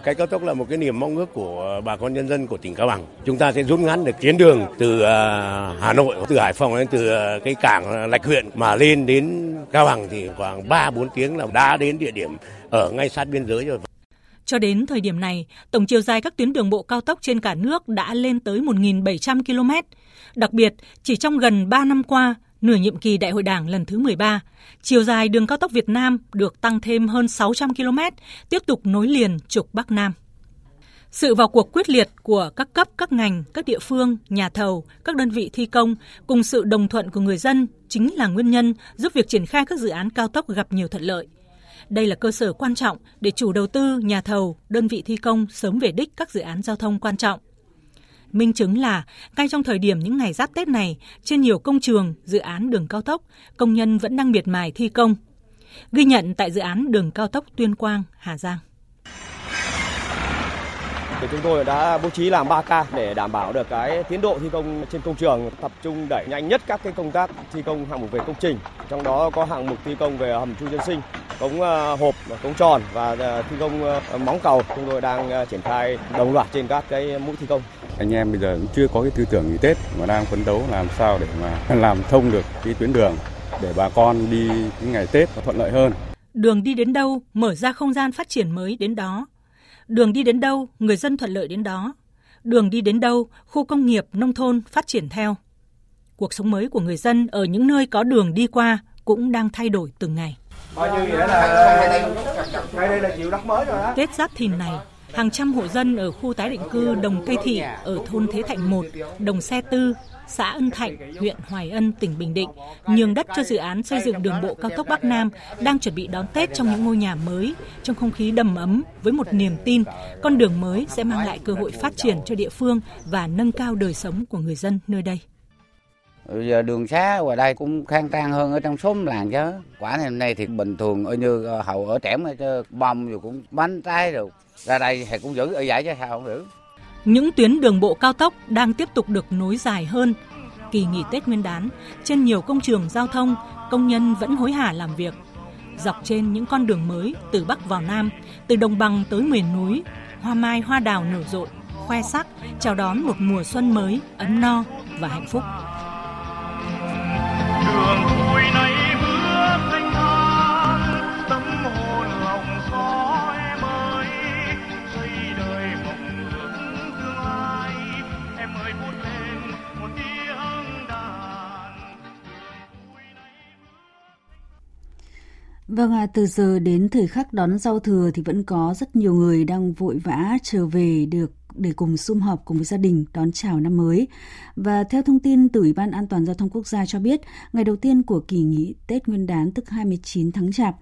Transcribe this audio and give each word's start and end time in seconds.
Cái 0.04 0.16
cao 0.16 0.28
tốc 0.28 0.44
là 0.44 0.54
một 0.54 0.66
cái 0.70 0.78
niềm 0.78 1.00
mong 1.00 1.18
ước 1.18 1.34
của 1.34 1.82
bà 1.86 1.98
con 1.98 2.13
nhân 2.13 2.28
dân 2.28 2.48
của 2.48 2.58
tỉnh 2.58 2.76
Cao 2.76 2.88
Bằng. 2.88 3.06
Chúng 3.26 3.38
ta 3.38 3.52
sẽ 3.52 3.63
rút 3.63 3.80
ngắn 3.80 4.06
được 4.06 4.16
tuyến 4.22 4.38
đường 4.38 4.66
từ 4.78 5.02
à, 5.02 5.76
Hà 5.80 5.94
Nội, 5.94 6.16
từ 6.30 6.39
Hải 6.39 6.54
Phòng 6.54 6.76
đến 6.78 6.88
từ 6.92 7.10
à, 7.10 7.39
cái 7.44 7.56
cảng 7.56 7.86
à, 7.94 8.08
Lạch 8.08 8.26
huyện 8.26 8.50
mà 8.56 8.76
lên 8.76 9.06
đến 9.06 9.56
Cao 9.72 9.86
Bằng 9.86 10.08
thì 10.12 10.30
khoảng 10.38 10.70
3 10.70 10.92
4 10.92 11.10
tiếng 11.16 11.38
là 11.38 11.48
đã 11.54 11.78
đến 11.78 12.00
địa 12.00 12.12
điểm 12.12 12.38
ở 12.70 12.92
ngay 12.92 13.10
sát 13.10 13.26
biên 13.26 13.46
giới 13.48 13.66
rồi. 13.66 13.80
Cho 14.46 14.60
đến 14.60 14.86
thời 14.86 15.02
điểm 15.02 15.20
này, 15.20 15.46
tổng 15.72 15.86
chiều 15.86 16.02
dài 16.02 16.22
các 16.22 16.38
tuyến 16.38 16.54
đường 16.54 16.70
bộ 16.70 16.84
cao 16.84 17.02
tốc 17.02 17.20
trên 17.22 17.39
cả 17.39 17.56
nước 17.56 17.88
đã 17.88 18.13
lên 18.13 18.39
tới 18.39 18.60
1.700 18.60 19.44
km. 19.44 19.72
Đặc 20.36 20.54
biệt, 20.54 20.74
chỉ 21.04 21.16
trong 21.16 21.38
gần 21.38 21.70
3 21.70 21.86
năm 21.86 22.04
qua, 22.04 22.36
nửa 22.63 22.76
nhiệm 22.76 22.97
kỳ 22.97 23.17
Đại 23.17 23.32
hội 23.32 23.43
Đảng 23.43 23.69
lần 23.69 23.86
thứ 23.86 23.99
13, 23.99 24.41
chiều 24.82 25.04
dài 25.04 25.30
đường 25.30 25.47
cao 25.47 25.58
tốc 25.58 25.71
Việt 25.71 25.89
Nam 25.89 26.17
được 26.34 26.62
tăng 26.62 26.82
thêm 26.82 27.08
hơn 27.08 27.28
600 27.28 27.73
km, 27.76 27.99
tiếp 28.49 28.62
tục 28.65 28.82
nối 28.84 29.08
liền 29.08 29.38
trục 29.47 29.73
Bắc 29.73 29.91
Nam. 29.91 30.13
Sự 31.12 31.36
vào 31.36 31.47
cuộc 31.47 31.71
quyết 31.71 31.89
liệt 31.89 32.10
của 32.23 32.49
các 32.56 32.73
cấp, 32.73 32.88
các 32.97 33.12
ngành, 33.12 33.43
các 33.54 33.65
địa 33.65 33.80
phương, 33.80 34.17
nhà 34.30 34.49
thầu, 34.49 34.84
các 35.04 35.15
đơn 35.15 35.30
vị 35.30 35.49
thi 35.54 35.65
công 35.65 35.95
cùng 36.28 36.43
sự 36.43 36.63
đồng 36.63 36.88
thuận 36.88 37.10
của 37.10 37.19
người 37.19 37.38
dân 37.38 37.67
chính 37.88 38.13
là 38.13 38.28
nguyên 38.28 38.49
nhân 38.49 38.73
giúp 38.95 39.13
việc 39.13 39.28
triển 39.28 39.45
khai 39.45 39.65
các 39.65 39.80
dự 39.80 39.89
án 39.89 40.10
cao 40.10 40.28
tốc 40.28 40.49
gặp 40.49 40.73
nhiều 40.73 40.88
thuận 40.88 41.04
lợi. 41.04 41.28
Đây 41.89 42.08
là 42.08 42.15
cơ 42.15 42.32
sở 42.32 42.54
quan 42.54 42.76
trọng 42.76 42.97
để 43.21 43.32
chủ 43.32 43.54
đầu 43.54 43.67
tư, 43.67 43.99
nhà 44.04 44.21
thầu, 44.21 44.58
đơn 44.69 44.88
vị 44.88 45.04
thi 45.06 45.17
công 45.17 45.47
sớm 45.52 45.80
về 45.80 45.91
đích 45.91 46.17
các 46.17 46.32
dự 46.32 46.41
án 46.41 46.62
giao 46.62 46.76
thông 46.76 46.99
quan 46.99 47.17
trọng. 47.17 47.39
Minh 48.34 48.54
chứng 48.54 48.78
là, 48.78 49.04
ngay 49.38 49.48
trong 49.50 49.63
thời 49.63 49.80
điểm 49.80 50.00
những 50.00 50.17
ngày 50.17 50.34
giáp 50.34 50.54
Tết 50.54 50.67
này, 50.67 50.98
trên 51.24 51.41
nhiều 51.41 51.60
công 51.60 51.80
trường, 51.80 52.13
dự 52.24 52.39
án 52.39 52.69
đường 52.69 52.88
cao 52.88 53.02
tốc, 53.02 53.22
công 53.58 53.74
nhân 53.74 53.98
vẫn 53.98 54.15
đang 54.15 54.32
miệt 54.32 54.48
mài 54.48 54.72
thi 54.72 54.89
công. 54.89 55.15
Ghi 55.91 56.04
nhận 56.04 56.34
tại 56.34 56.52
dự 56.52 56.62
án 56.62 56.91
đường 56.91 57.12
cao 57.12 57.28
tốc 57.28 57.46
Tuyên 57.56 57.76
Quang, 57.76 58.04
Hà 58.17 58.38
Giang. 58.38 58.58
Chúng 61.32 61.39
tôi 61.43 61.65
đã 61.65 61.98
bố 61.98 62.10
trí 62.10 62.30
làm 62.30 62.48
3 62.48 62.62
ca 62.62 62.86
để 62.96 63.13
đảm 63.13 63.32
bảo 63.32 63.54
được 63.54 63.69
cái 63.69 64.04
tiến 64.04 64.22
độ 64.22 64.38
thi 64.41 64.50
công 64.52 64.86
trên 64.91 65.02
công 65.02 65.15
trường, 65.15 65.50
tập 65.62 65.72
trung 65.84 66.08
đẩy 66.10 66.26
nhanh 66.30 66.48
nhất 66.48 66.62
các 66.67 66.84
cái 66.84 66.93
công 66.93 67.12
tác 67.12 67.32
thi 67.54 67.62
công 67.62 67.86
hạng 67.86 68.02
mục 68.02 68.12
về 68.12 68.19
công 68.28 68.36
trình. 68.39 68.58
Trong 68.89 69.04
đó 69.04 69.30
có 69.30 69.46
hạng 69.46 69.67
mục 69.67 69.78
thi 69.86 69.96
công 70.00 70.17
về 70.17 70.34
hầm 70.34 70.56
chui 70.56 70.69
dân 70.69 70.80
sinh, 70.86 71.02
cống 71.39 71.62
ờ, 71.62 71.96
hộp, 71.96 72.15
cống 72.43 72.54
tròn 72.54 72.82
và 72.93 73.15
ờ, 73.19 73.41
thi 73.41 73.56
công 73.60 73.84
ờ, 73.84 74.17
móng 74.17 74.39
cầu. 74.43 74.62
Chúng 74.76 74.89
tôi 74.89 75.02
đang 75.02 75.48
triển 75.50 75.62
khai 75.62 75.98
đồng 76.17 76.34
loạt 76.34 76.48
trên 76.54 76.67
các 76.67 76.84
cái 76.89 77.19
mũi 77.19 77.36
thi 77.39 77.46
công. 77.48 77.62
Anh 77.99 78.13
em 78.13 78.32
bây 78.32 78.39
giờ 78.39 78.58
cũng 78.60 78.67
chưa 78.75 78.88
có 78.88 79.01
cái 79.01 79.12
tư 79.12 79.25
tưởng 79.29 79.51
nghỉ 79.51 79.58
Tết 79.58 79.77
mà 79.99 80.06
đang 80.06 80.25
phấn 80.25 80.45
đấu 80.45 80.63
làm 80.71 80.88
sao 80.97 81.17
để 81.19 81.27
mà 81.41 81.75
làm 81.75 81.97
thông 82.10 82.32
được 82.32 82.45
cái 82.63 82.73
tuyến 82.73 82.93
đường 82.93 83.15
để 83.62 83.73
bà 83.77 83.89
con 83.89 84.32
đi 84.32 84.47
những 84.82 84.91
ngày 84.91 85.08
Tết 85.12 85.29
thuận 85.43 85.58
lợi 85.58 85.71
hơn. 85.71 85.91
Đường 86.34 86.63
đi 86.63 86.73
đến 86.73 86.93
đâu, 86.93 87.21
mở 87.34 87.56
ra 87.56 87.73
không 87.73 87.93
gian 87.93 88.12
phát 88.12 88.29
triển 88.29 88.51
mới 88.51 88.75
đến 88.79 88.95
đó. 88.95 89.27
Đường 89.88 90.13
đi 90.13 90.23
đến 90.23 90.39
đâu, 90.39 90.67
người 90.79 90.97
dân 90.97 91.17
thuận 91.17 91.32
lợi 91.32 91.47
đến 91.47 91.63
đó. 91.63 91.93
Đường 92.43 92.69
đi 92.69 92.82
đến 92.82 92.99
đâu, 92.99 93.29
khu 93.45 93.65
công 93.65 93.86
nghiệp, 93.86 94.06
nông 94.13 94.34
thôn 94.34 94.62
phát 94.71 94.88
triển 94.88 95.10
theo. 95.10 95.36
Cuộc 96.15 96.34
sống 96.34 96.51
mới 96.51 96.69
của 96.69 96.79
người 96.79 96.97
dân 96.97 97.27
ở 97.27 97.43
những 97.43 97.67
nơi 97.67 97.86
có 97.86 98.03
đường 98.03 98.34
đi 98.34 98.47
qua 98.47 98.79
cũng 99.06 99.32
đang 99.32 99.49
thay 99.49 99.69
đổi 99.69 99.91
từng 99.99 100.15
ngày. 100.15 100.38
Bao 100.75 100.95
nhiêu 100.95 101.06
nghĩa 101.06 101.27
là 101.27 102.10
ngay 102.73 102.88
đây 102.88 103.01
là 103.01 103.15
chịu 103.17 103.32
đất 103.32 103.45
mới 103.45 103.65
rồi 103.65 103.77
đó. 103.77 103.93
Tết 103.95 104.13
Giáp 104.13 104.32
Thìn 104.36 104.58
này, 104.58 104.71
hàng 105.13 105.32
trăm 105.32 105.54
hộ 105.54 105.67
dân 105.67 105.95
ở 105.95 106.12
khu 106.12 106.34
tái 106.34 106.49
định 106.49 106.62
cư 106.71 106.95
Đồng 106.95 107.26
Cây 107.26 107.38
Thị 107.43 107.62
ở 107.84 107.99
thôn 108.06 108.28
Thế 108.34 108.41
Thạnh 108.47 108.69
1, 108.69 108.86
Đồng 109.19 109.41
Xe 109.41 109.62
Tư, 109.62 109.93
xã 110.28 110.49
Ân 110.49 110.71
Thạnh, 110.71 111.13
huyện 111.19 111.36
Hoài 111.47 111.69
Ân, 111.69 111.91
tỉnh 111.91 112.17
Bình 112.17 112.34
Định, 112.34 112.49
nhường 112.88 113.13
đất 113.13 113.28
cho 113.36 113.43
dự 113.43 113.56
án 113.56 113.84
xây 113.84 113.99
dựng 114.06 114.21
đường 114.21 114.41
bộ 114.41 114.54
cao 114.54 114.71
tốc 114.78 114.88
Bắc 114.89 115.04
Nam 115.04 115.30
đang 115.60 115.80
chuẩn 115.80 115.95
bị 115.95 116.08
đón 116.08 116.26
Tết 116.34 116.54
trong 116.54 116.71
những 116.71 116.86
ngôi 116.86 116.97
nhà 116.97 117.15
mới, 117.15 117.54
trong 117.84 117.95
không 117.95 118.12
khí 118.12 118.32
đầm 118.32 118.56
ấm 118.56 118.84
với 119.04 119.13
một 119.13 119.34
niềm 119.34 119.56
tin 119.65 119.84
con 120.23 120.38
đường 120.38 120.62
mới 120.62 120.86
sẽ 120.89 121.04
mang 121.04 121.26
lại 121.26 121.39
cơ 121.43 121.54
hội 121.54 121.71
phát 121.71 121.97
triển 121.97 122.17
cho 122.26 122.36
địa 122.36 122.49
phương 122.49 122.80
và 123.06 123.28
nâng 123.28 123.52
cao 123.52 123.76
đời 123.76 123.93
sống 123.93 124.26
của 124.26 124.38
người 124.38 124.56
dân 124.56 124.80
nơi 124.88 125.02
đây. 125.02 125.19
Giờ 126.29 126.62
đường 126.62 126.88
xá 126.88 127.19
ngoài 127.19 127.38
đây 127.38 127.53
cũng 127.53 127.86
khang 127.86 128.09
trang 128.09 128.31
hơn 128.31 128.53
ở 128.53 128.59
trong 128.59 128.77
xóm 128.77 129.05
làng 129.05 129.31
chứ. 129.31 129.51
Quả 129.79 129.97
này 129.97 130.09
nay 130.09 130.36
thì 130.36 130.45
bình 130.45 130.77
thường 130.77 131.05
ở 131.05 131.13
như 131.13 131.45
ờ, 131.45 131.62
hậu 131.62 131.86
ở 131.86 131.99
trẻm 131.99 132.23
chứ 132.39 132.63
bông 132.69 133.09
rồi 133.09 133.19
cũng 133.19 133.43
bánh 133.51 133.81
trái 133.81 134.12
rồi. 134.12 134.29
Ra 134.57 134.79
đây 134.79 135.07
thì 135.12 135.17
cũng 135.19 135.36
giữ 135.36 135.53
ở 135.53 135.62
giải 135.62 135.83
chứ 135.83 135.91
sao 135.99 136.09
không 136.09 136.25
giữ. 136.25 136.45
Những 137.05 137.31
tuyến 137.31 137.62
đường 137.62 137.79
bộ 137.79 137.93
cao 137.93 138.13
tốc 138.13 138.33
đang 138.47 138.73
tiếp 138.73 138.89
tục 138.93 139.09
được 139.09 139.25
nối 139.31 139.57
dài 139.57 139.86
hơn. 139.86 140.13
Kỳ 140.71 140.86
nghỉ 140.86 141.03
Tết 141.12 141.27
Nguyên 141.27 141.43
đán, 141.43 141.69
trên 142.03 142.25
nhiều 142.25 142.41
công 142.41 142.62
trường 142.62 142.89
giao 142.89 143.07
thông, 143.07 143.36
công 143.71 143.88
nhân 143.88 144.15
vẫn 144.19 144.36
hối 144.36 144.51
hả 144.51 144.71
làm 144.71 144.95
việc. 144.95 145.13
Dọc 145.77 145.95
trên 146.03 146.33
những 146.33 146.45
con 146.45 146.67
đường 146.67 146.88
mới 146.88 147.15
từ 147.31 147.45
Bắc 147.45 147.65
vào 147.65 147.81
Nam, 147.81 148.09
từ 148.47 148.55
đồng 148.55 148.77
bằng 148.77 149.03
tới 149.09 149.21
miền 149.21 149.45
núi, 149.55 149.83
hoa 150.21 150.33
mai 150.33 150.62
hoa 150.62 150.79
đào 150.79 151.03
nở 151.03 151.23
rộ, 151.31 151.45
khoe 151.88 152.01
sắc, 152.01 152.27
chào 152.59 152.75
đón 152.75 153.01
một 153.01 153.15
mùa 153.17 153.43
xuân 153.43 153.73
mới 153.73 153.99
ấm 154.17 154.41
no 154.41 154.63
và 154.99 155.07
hạnh 155.07 155.27
phúc. 155.27 155.43
Vâng 175.75 175.91
à, 175.91 176.05
từ 176.05 176.25
giờ 176.25 176.59
đến 176.59 176.89
thời 176.89 177.07
khắc 177.07 177.33
đón 177.33 177.59
giao 177.59 177.79
thừa 177.79 178.12
thì 178.13 178.21
vẫn 178.21 178.43
có 178.43 178.73
rất 178.77 178.95
nhiều 178.95 179.13
người 179.13 179.43
đang 179.43 179.73
vội 179.73 179.99
vã 180.03 180.38
trở 180.43 180.65
về 180.65 181.05
được 181.05 181.31
để 181.55 181.73
cùng 181.75 181.97
sum 181.97 182.19
họp 182.19 182.45
cùng 182.45 182.57
với 182.57 182.65
gia 182.65 182.77
đình 182.77 183.05
đón 183.13 183.31
chào 183.31 183.59
năm 183.59 183.77
mới. 183.77 184.07
Và 184.55 184.83
theo 184.83 185.01
thông 185.01 185.19
tin 185.19 185.49
từ 185.49 185.59
Ủy 185.59 185.73
ban 185.73 185.91
An 185.91 186.07
toàn 186.07 186.25
Giao 186.25 186.36
thông 186.36 186.49
Quốc 186.49 186.67
gia 186.67 186.86
cho 186.86 186.99
biết, 186.99 187.21
ngày 187.53 187.63
đầu 187.63 187.75
tiên 187.75 188.03
của 188.03 188.19
kỳ 188.19 188.38
nghỉ 188.38 188.75
Tết 188.88 189.07
Nguyên 189.07 189.25
đán 189.25 189.51
tức 189.51 189.69
29 189.69 190.31
tháng 190.31 190.51
Chạp, 190.51 190.75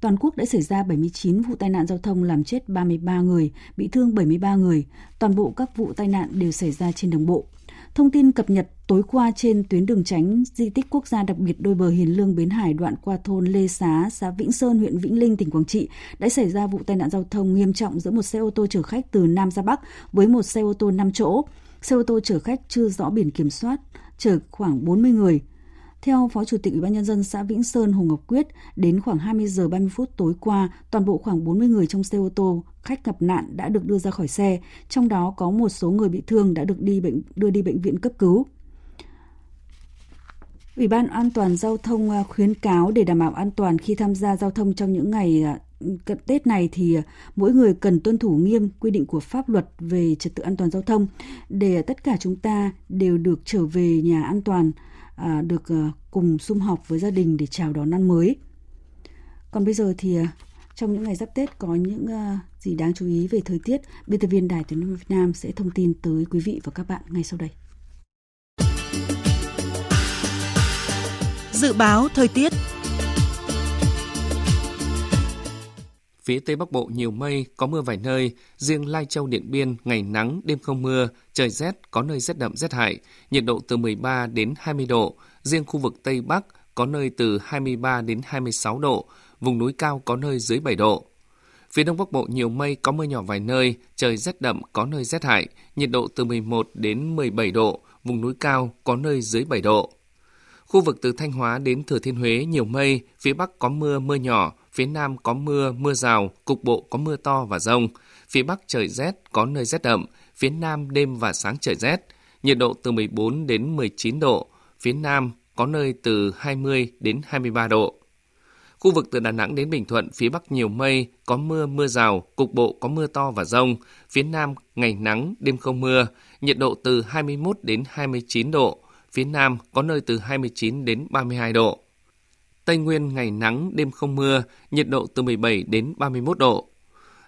toàn 0.00 0.16
quốc 0.16 0.36
đã 0.36 0.44
xảy 0.44 0.62
ra 0.62 0.82
79 0.82 1.40
vụ 1.42 1.54
tai 1.56 1.70
nạn 1.70 1.86
giao 1.86 1.98
thông 1.98 2.22
làm 2.22 2.44
chết 2.44 2.68
33 2.68 3.20
người, 3.20 3.52
bị 3.76 3.88
thương 3.88 4.14
73 4.14 4.54
người. 4.54 4.86
Toàn 5.18 5.34
bộ 5.34 5.50
các 5.56 5.76
vụ 5.76 5.92
tai 5.92 6.08
nạn 6.08 6.28
đều 6.32 6.50
xảy 6.50 6.72
ra 6.72 6.92
trên 6.92 7.10
đường 7.10 7.26
bộ. 7.26 7.46
Thông 7.94 8.10
tin 8.10 8.32
cập 8.32 8.50
nhật 8.50 8.68
tối 8.86 9.02
qua 9.06 9.32
trên 9.36 9.64
tuyến 9.68 9.86
đường 9.86 10.04
tránh 10.04 10.44
di 10.54 10.70
tích 10.70 10.86
quốc 10.90 11.06
gia 11.06 11.22
đặc 11.22 11.38
biệt 11.38 11.60
đôi 11.60 11.74
bờ 11.74 11.88
Hiền 11.88 12.16
Lương 12.16 12.36
Bến 12.36 12.50
Hải 12.50 12.74
đoạn 12.74 12.94
qua 13.02 13.16
thôn 13.24 13.44
Lê 13.44 13.66
Xá, 13.66 14.08
xã 14.12 14.30
Vĩnh 14.30 14.52
Sơn, 14.52 14.78
huyện 14.78 14.98
Vĩnh 14.98 15.18
Linh, 15.18 15.36
tỉnh 15.36 15.50
Quảng 15.50 15.64
Trị 15.64 15.88
đã 16.18 16.28
xảy 16.28 16.50
ra 16.50 16.66
vụ 16.66 16.80
tai 16.86 16.96
nạn 16.96 17.10
giao 17.10 17.24
thông 17.30 17.54
nghiêm 17.54 17.72
trọng 17.72 18.00
giữa 18.00 18.10
một 18.10 18.22
xe 18.22 18.38
ô 18.38 18.50
tô 18.50 18.66
chở 18.66 18.82
khách 18.82 19.10
từ 19.10 19.26
Nam 19.26 19.50
ra 19.50 19.62
Bắc 19.62 19.80
với 20.12 20.28
một 20.28 20.42
xe 20.42 20.60
ô 20.60 20.72
tô 20.72 20.90
5 20.90 21.12
chỗ. 21.12 21.42
Xe 21.82 21.96
ô 21.96 22.02
tô 22.02 22.20
chở 22.20 22.38
khách 22.38 22.60
chưa 22.68 22.88
rõ 22.88 23.10
biển 23.10 23.30
kiểm 23.30 23.50
soát, 23.50 23.80
chở 24.18 24.38
khoảng 24.50 24.84
40 24.84 25.10
người. 25.10 25.40
Theo 26.04 26.28
Phó 26.32 26.44
Chủ 26.44 26.58
tịch 26.58 26.72
Ủy 26.72 26.82
ban 26.82 26.92
nhân 26.92 27.04
dân 27.04 27.24
xã 27.24 27.42
Vĩnh 27.42 27.62
Sơn 27.62 27.92
Hồ 27.92 28.02
Ngọc 28.02 28.20
Quyết, 28.26 28.46
đến 28.76 29.00
khoảng 29.00 29.18
20 29.18 29.46
giờ 29.46 29.68
30 29.68 29.88
phút 29.88 30.10
tối 30.16 30.34
qua, 30.40 30.68
toàn 30.90 31.04
bộ 31.04 31.18
khoảng 31.18 31.44
40 31.44 31.68
người 31.68 31.86
trong 31.86 32.04
xe 32.04 32.18
ô 32.18 32.28
tô 32.34 32.64
khách 32.82 33.04
gặp 33.04 33.22
nạn 33.22 33.56
đã 33.56 33.68
được 33.68 33.84
đưa 33.84 33.98
ra 33.98 34.10
khỏi 34.10 34.28
xe, 34.28 34.60
trong 34.88 35.08
đó 35.08 35.34
có 35.36 35.50
một 35.50 35.68
số 35.68 35.90
người 35.90 36.08
bị 36.08 36.22
thương 36.26 36.54
đã 36.54 36.64
được 36.64 36.80
đi 36.80 37.00
bệnh 37.00 37.22
đưa 37.36 37.50
đi 37.50 37.62
bệnh 37.62 37.80
viện 37.80 37.98
cấp 37.98 38.12
cứu. 38.18 38.46
Ủy 40.76 40.88
ban 40.88 41.06
An 41.06 41.30
toàn 41.30 41.56
giao 41.56 41.76
thông 41.76 42.10
à, 42.10 42.22
khuyến 42.22 42.54
cáo 42.54 42.90
để 42.90 43.04
đảm 43.04 43.18
bảo 43.18 43.32
an 43.32 43.50
toàn 43.50 43.78
khi 43.78 43.94
tham 43.94 44.14
gia 44.14 44.36
giao 44.36 44.50
thông 44.50 44.74
trong 44.74 44.92
những 44.92 45.10
ngày 45.10 45.42
à, 45.42 45.58
cận 46.04 46.18
Tết 46.26 46.46
này 46.46 46.68
thì 46.72 46.94
à, 46.94 47.02
mỗi 47.36 47.52
người 47.52 47.74
cần 47.74 48.00
tuân 48.00 48.18
thủ 48.18 48.36
nghiêm 48.36 48.68
quy 48.80 48.90
định 48.90 49.06
của 49.06 49.20
pháp 49.20 49.48
luật 49.48 49.66
về 49.78 50.14
trật 50.14 50.34
tự 50.34 50.42
an 50.42 50.56
toàn 50.56 50.70
giao 50.70 50.82
thông 50.82 51.06
để 51.48 51.82
tất 51.82 52.04
cả 52.04 52.16
chúng 52.20 52.36
ta 52.36 52.72
đều 52.88 53.18
được 53.18 53.40
trở 53.44 53.66
về 53.66 54.02
nhà 54.02 54.22
an 54.22 54.42
toàn, 54.42 54.72
À, 55.16 55.42
được 55.42 55.68
à, 55.68 55.92
cùng 56.10 56.38
sum 56.38 56.60
họp 56.60 56.88
với 56.88 56.98
gia 56.98 57.10
đình 57.10 57.36
để 57.36 57.46
chào 57.46 57.72
đón 57.72 57.90
năm 57.90 58.08
mới. 58.08 58.36
Còn 59.50 59.64
bây 59.64 59.74
giờ 59.74 59.94
thì 59.98 60.16
à, 60.16 60.32
trong 60.74 60.92
những 60.92 61.02
ngày 61.02 61.16
giáp 61.16 61.34
Tết 61.34 61.58
có 61.58 61.74
những 61.74 62.06
gì 62.60 62.74
đáng 62.74 62.94
chú 62.94 63.06
ý 63.06 63.28
về 63.28 63.40
thời 63.44 63.60
tiết, 63.64 63.80
biên 64.06 64.20
tập 64.20 64.28
viên 64.28 64.48
Đài 64.48 64.64
Tiếng 64.64 64.80
nói 64.80 64.90
Việt 64.90 65.06
Nam 65.08 65.34
sẽ 65.34 65.52
thông 65.52 65.70
tin 65.70 65.94
tới 65.94 66.24
quý 66.30 66.40
vị 66.40 66.60
và 66.64 66.72
các 66.74 66.88
bạn 66.88 67.02
ngay 67.08 67.24
sau 67.24 67.38
đây. 67.38 67.50
Dự 71.52 71.72
báo 71.72 72.08
thời 72.14 72.28
tiết 72.28 72.52
Phía 76.24 76.40
Tây 76.40 76.56
Bắc 76.56 76.72
Bộ 76.72 76.90
nhiều 76.92 77.10
mây, 77.10 77.46
có 77.56 77.66
mưa 77.66 77.80
vài 77.80 77.96
nơi, 77.96 78.34
riêng 78.56 78.88
Lai 78.88 79.04
Châu 79.04 79.26
Điện 79.26 79.50
Biên 79.50 79.76
ngày 79.84 80.02
nắng, 80.02 80.40
đêm 80.44 80.58
không 80.58 80.82
mưa, 80.82 81.08
trời 81.32 81.50
rét, 81.50 81.90
có 81.90 82.02
nơi 82.02 82.20
rét 82.20 82.38
đậm 82.38 82.56
rét 82.56 82.72
hại, 82.72 82.98
nhiệt 83.30 83.44
độ 83.44 83.60
từ 83.68 83.76
13 83.76 84.26
đến 84.26 84.54
20 84.58 84.86
độ, 84.86 85.16
riêng 85.42 85.64
khu 85.64 85.80
vực 85.80 85.94
Tây 86.02 86.20
Bắc 86.20 86.44
có 86.74 86.86
nơi 86.86 87.10
từ 87.10 87.38
23 87.44 88.02
đến 88.02 88.20
26 88.24 88.78
độ, 88.78 89.04
vùng 89.40 89.58
núi 89.58 89.72
cao 89.72 90.02
có 90.04 90.16
nơi 90.16 90.38
dưới 90.38 90.60
7 90.60 90.74
độ. 90.74 91.06
Phía 91.72 91.84
Đông 91.84 91.96
Bắc 91.96 92.12
Bộ 92.12 92.26
nhiều 92.30 92.48
mây, 92.48 92.74
có 92.74 92.92
mưa 92.92 93.04
nhỏ 93.04 93.22
vài 93.22 93.40
nơi, 93.40 93.74
trời 93.96 94.16
rét 94.16 94.40
đậm, 94.40 94.62
có 94.72 94.86
nơi 94.86 95.04
rét 95.04 95.24
hại, 95.24 95.48
nhiệt 95.76 95.90
độ 95.90 96.08
từ 96.16 96.24
11 96.24 96.70
đến 96.74 97.16
17 97.16 97.50
độ, 97.50 97.80
vùng 98.04 98.20
núi 98.20 98.34
cao 98.40 98.74
có 98.84 98.96
nơi 98.96 99.20
dưới 99.22 99.44
7 99.44 99.60
độ. 99.60 99.92
Khu 100.66 100.80
vực 100.80 100.98
từ 101.02 101.12
Thanh 101.12 101.32
Hóa 101.32 101.58
đến 101.58 101.84
Thừa 101.84 101.98
Thiên 101.98 102.16
Huế 102.16 102.44
nhiều 102.44 102.64
mây, 102.64 103.00
phía 103.20 103.32
Bắc 103.32 103.58
có 103.58 103.68
mưa, 103.68 103.98
mưa 103.98 104.14
nhỏ, 104.14 104.52
phía 104.74 104.86
Nam 104.86 105.16
có 105.16 105.34
mưa, 105.34 105.72
mưa 105.72 105.94
rào, 105.94 106.30
cục 106.44 106.64
bộ 106.64 106.80
có 106.90 106.98
mưa 106.98 107.16
to 107.16 107.44
và 107.44 107.58
rông. 107.58 107.88
Phía 108.28 108.42
Bắc 108.42 108.60
trời 108.66 108.88
rét, 108.88 109.14
có 109.32 109.46
nơi 109.46 109.64
rét 109.64 109.82
đậm, 109.82 110.06
phía 110.34 110.50
Nam 110.50 110.90
đêm 110.90 111.16
và 111.16 111.32
sáng 111.32 111.58
trời 111.58 111.74
rét, 111.74 112.06
nhiệt 112.42 112.58
độ 112.58 112.74
từ 112.82 112.90
14 112.92 113.46
đến 113.46 113.76
19 113.76 114.20
độ, 114.20 114.46
phía 114.80 114.92
Nam 114.92 115.32
có 115.56 115.66
nơi 115.66 115.94
từ 116.02 116.34
20 116.38 116.92
đến 117.00 117.20
23 117.24 117.68
độ. 117.68 117.94
Khu 118.78 118.90
vực 118.90 119.08
từ 119.10 119.20
Đà 119.20 119.32
Nẵng 119.32 119.54
đến 119.54 119.70
Bình 119.70 119.84
Thuận, 119.84 120.10
phía 120.12 120.28
Bắc 120.28 120.52
nhiều 120.52 120.68
mây, 120.68 121.08
có 121.26 121.36
mưa, 121.36 121.66
mưa 121.66 121.86
rào, 121.86 122.20
cục 122.36 122.54
bộ 122.54 122.76
có 122.80 122.88
mưa 122.88 123.06
to 123.06 123.30
và 123.30 123.44
rông. 123.44 123.76
Phía 124.10 124.22
Nam, 124.22 124.54
ngày 124.74 124.94
nắng, 124.94 125.34
đêm 125.40 125.56
không 125.56 125.80
mưa, 125.80 126.06
nhiệt 126.40 126.58
độ 126.58 126.74
từ 126.84 127.02
21 127.02 127.58
đến 127.62 127.82
29 127.88 128.50
độ. 128.50 128.78
Phía 129.12 129.24
Nam 129.24 129.58
có 129.72 129.82
nơi 129.82 130.00
từ 130.00 130.18
29 130.18 130.84
đến 130.84 131.06
32 131.10 131.52
độ. 131.52 131.83
Tây 132.64 132.76
Nguyên 132.76 133.14
ngày 133.14 133.30
nắng, 133.30 133.70
đêm 133.76 133.90
không 133.90 134.16
mưa, 134.16 134.42
nhiệt 134.70 134.88
độ 134.88 135.06
từ 135.06 135.22
17 135.22 135.62
đến 135.62 135.94
31 135.96 136.38
độ. 136.38 136.68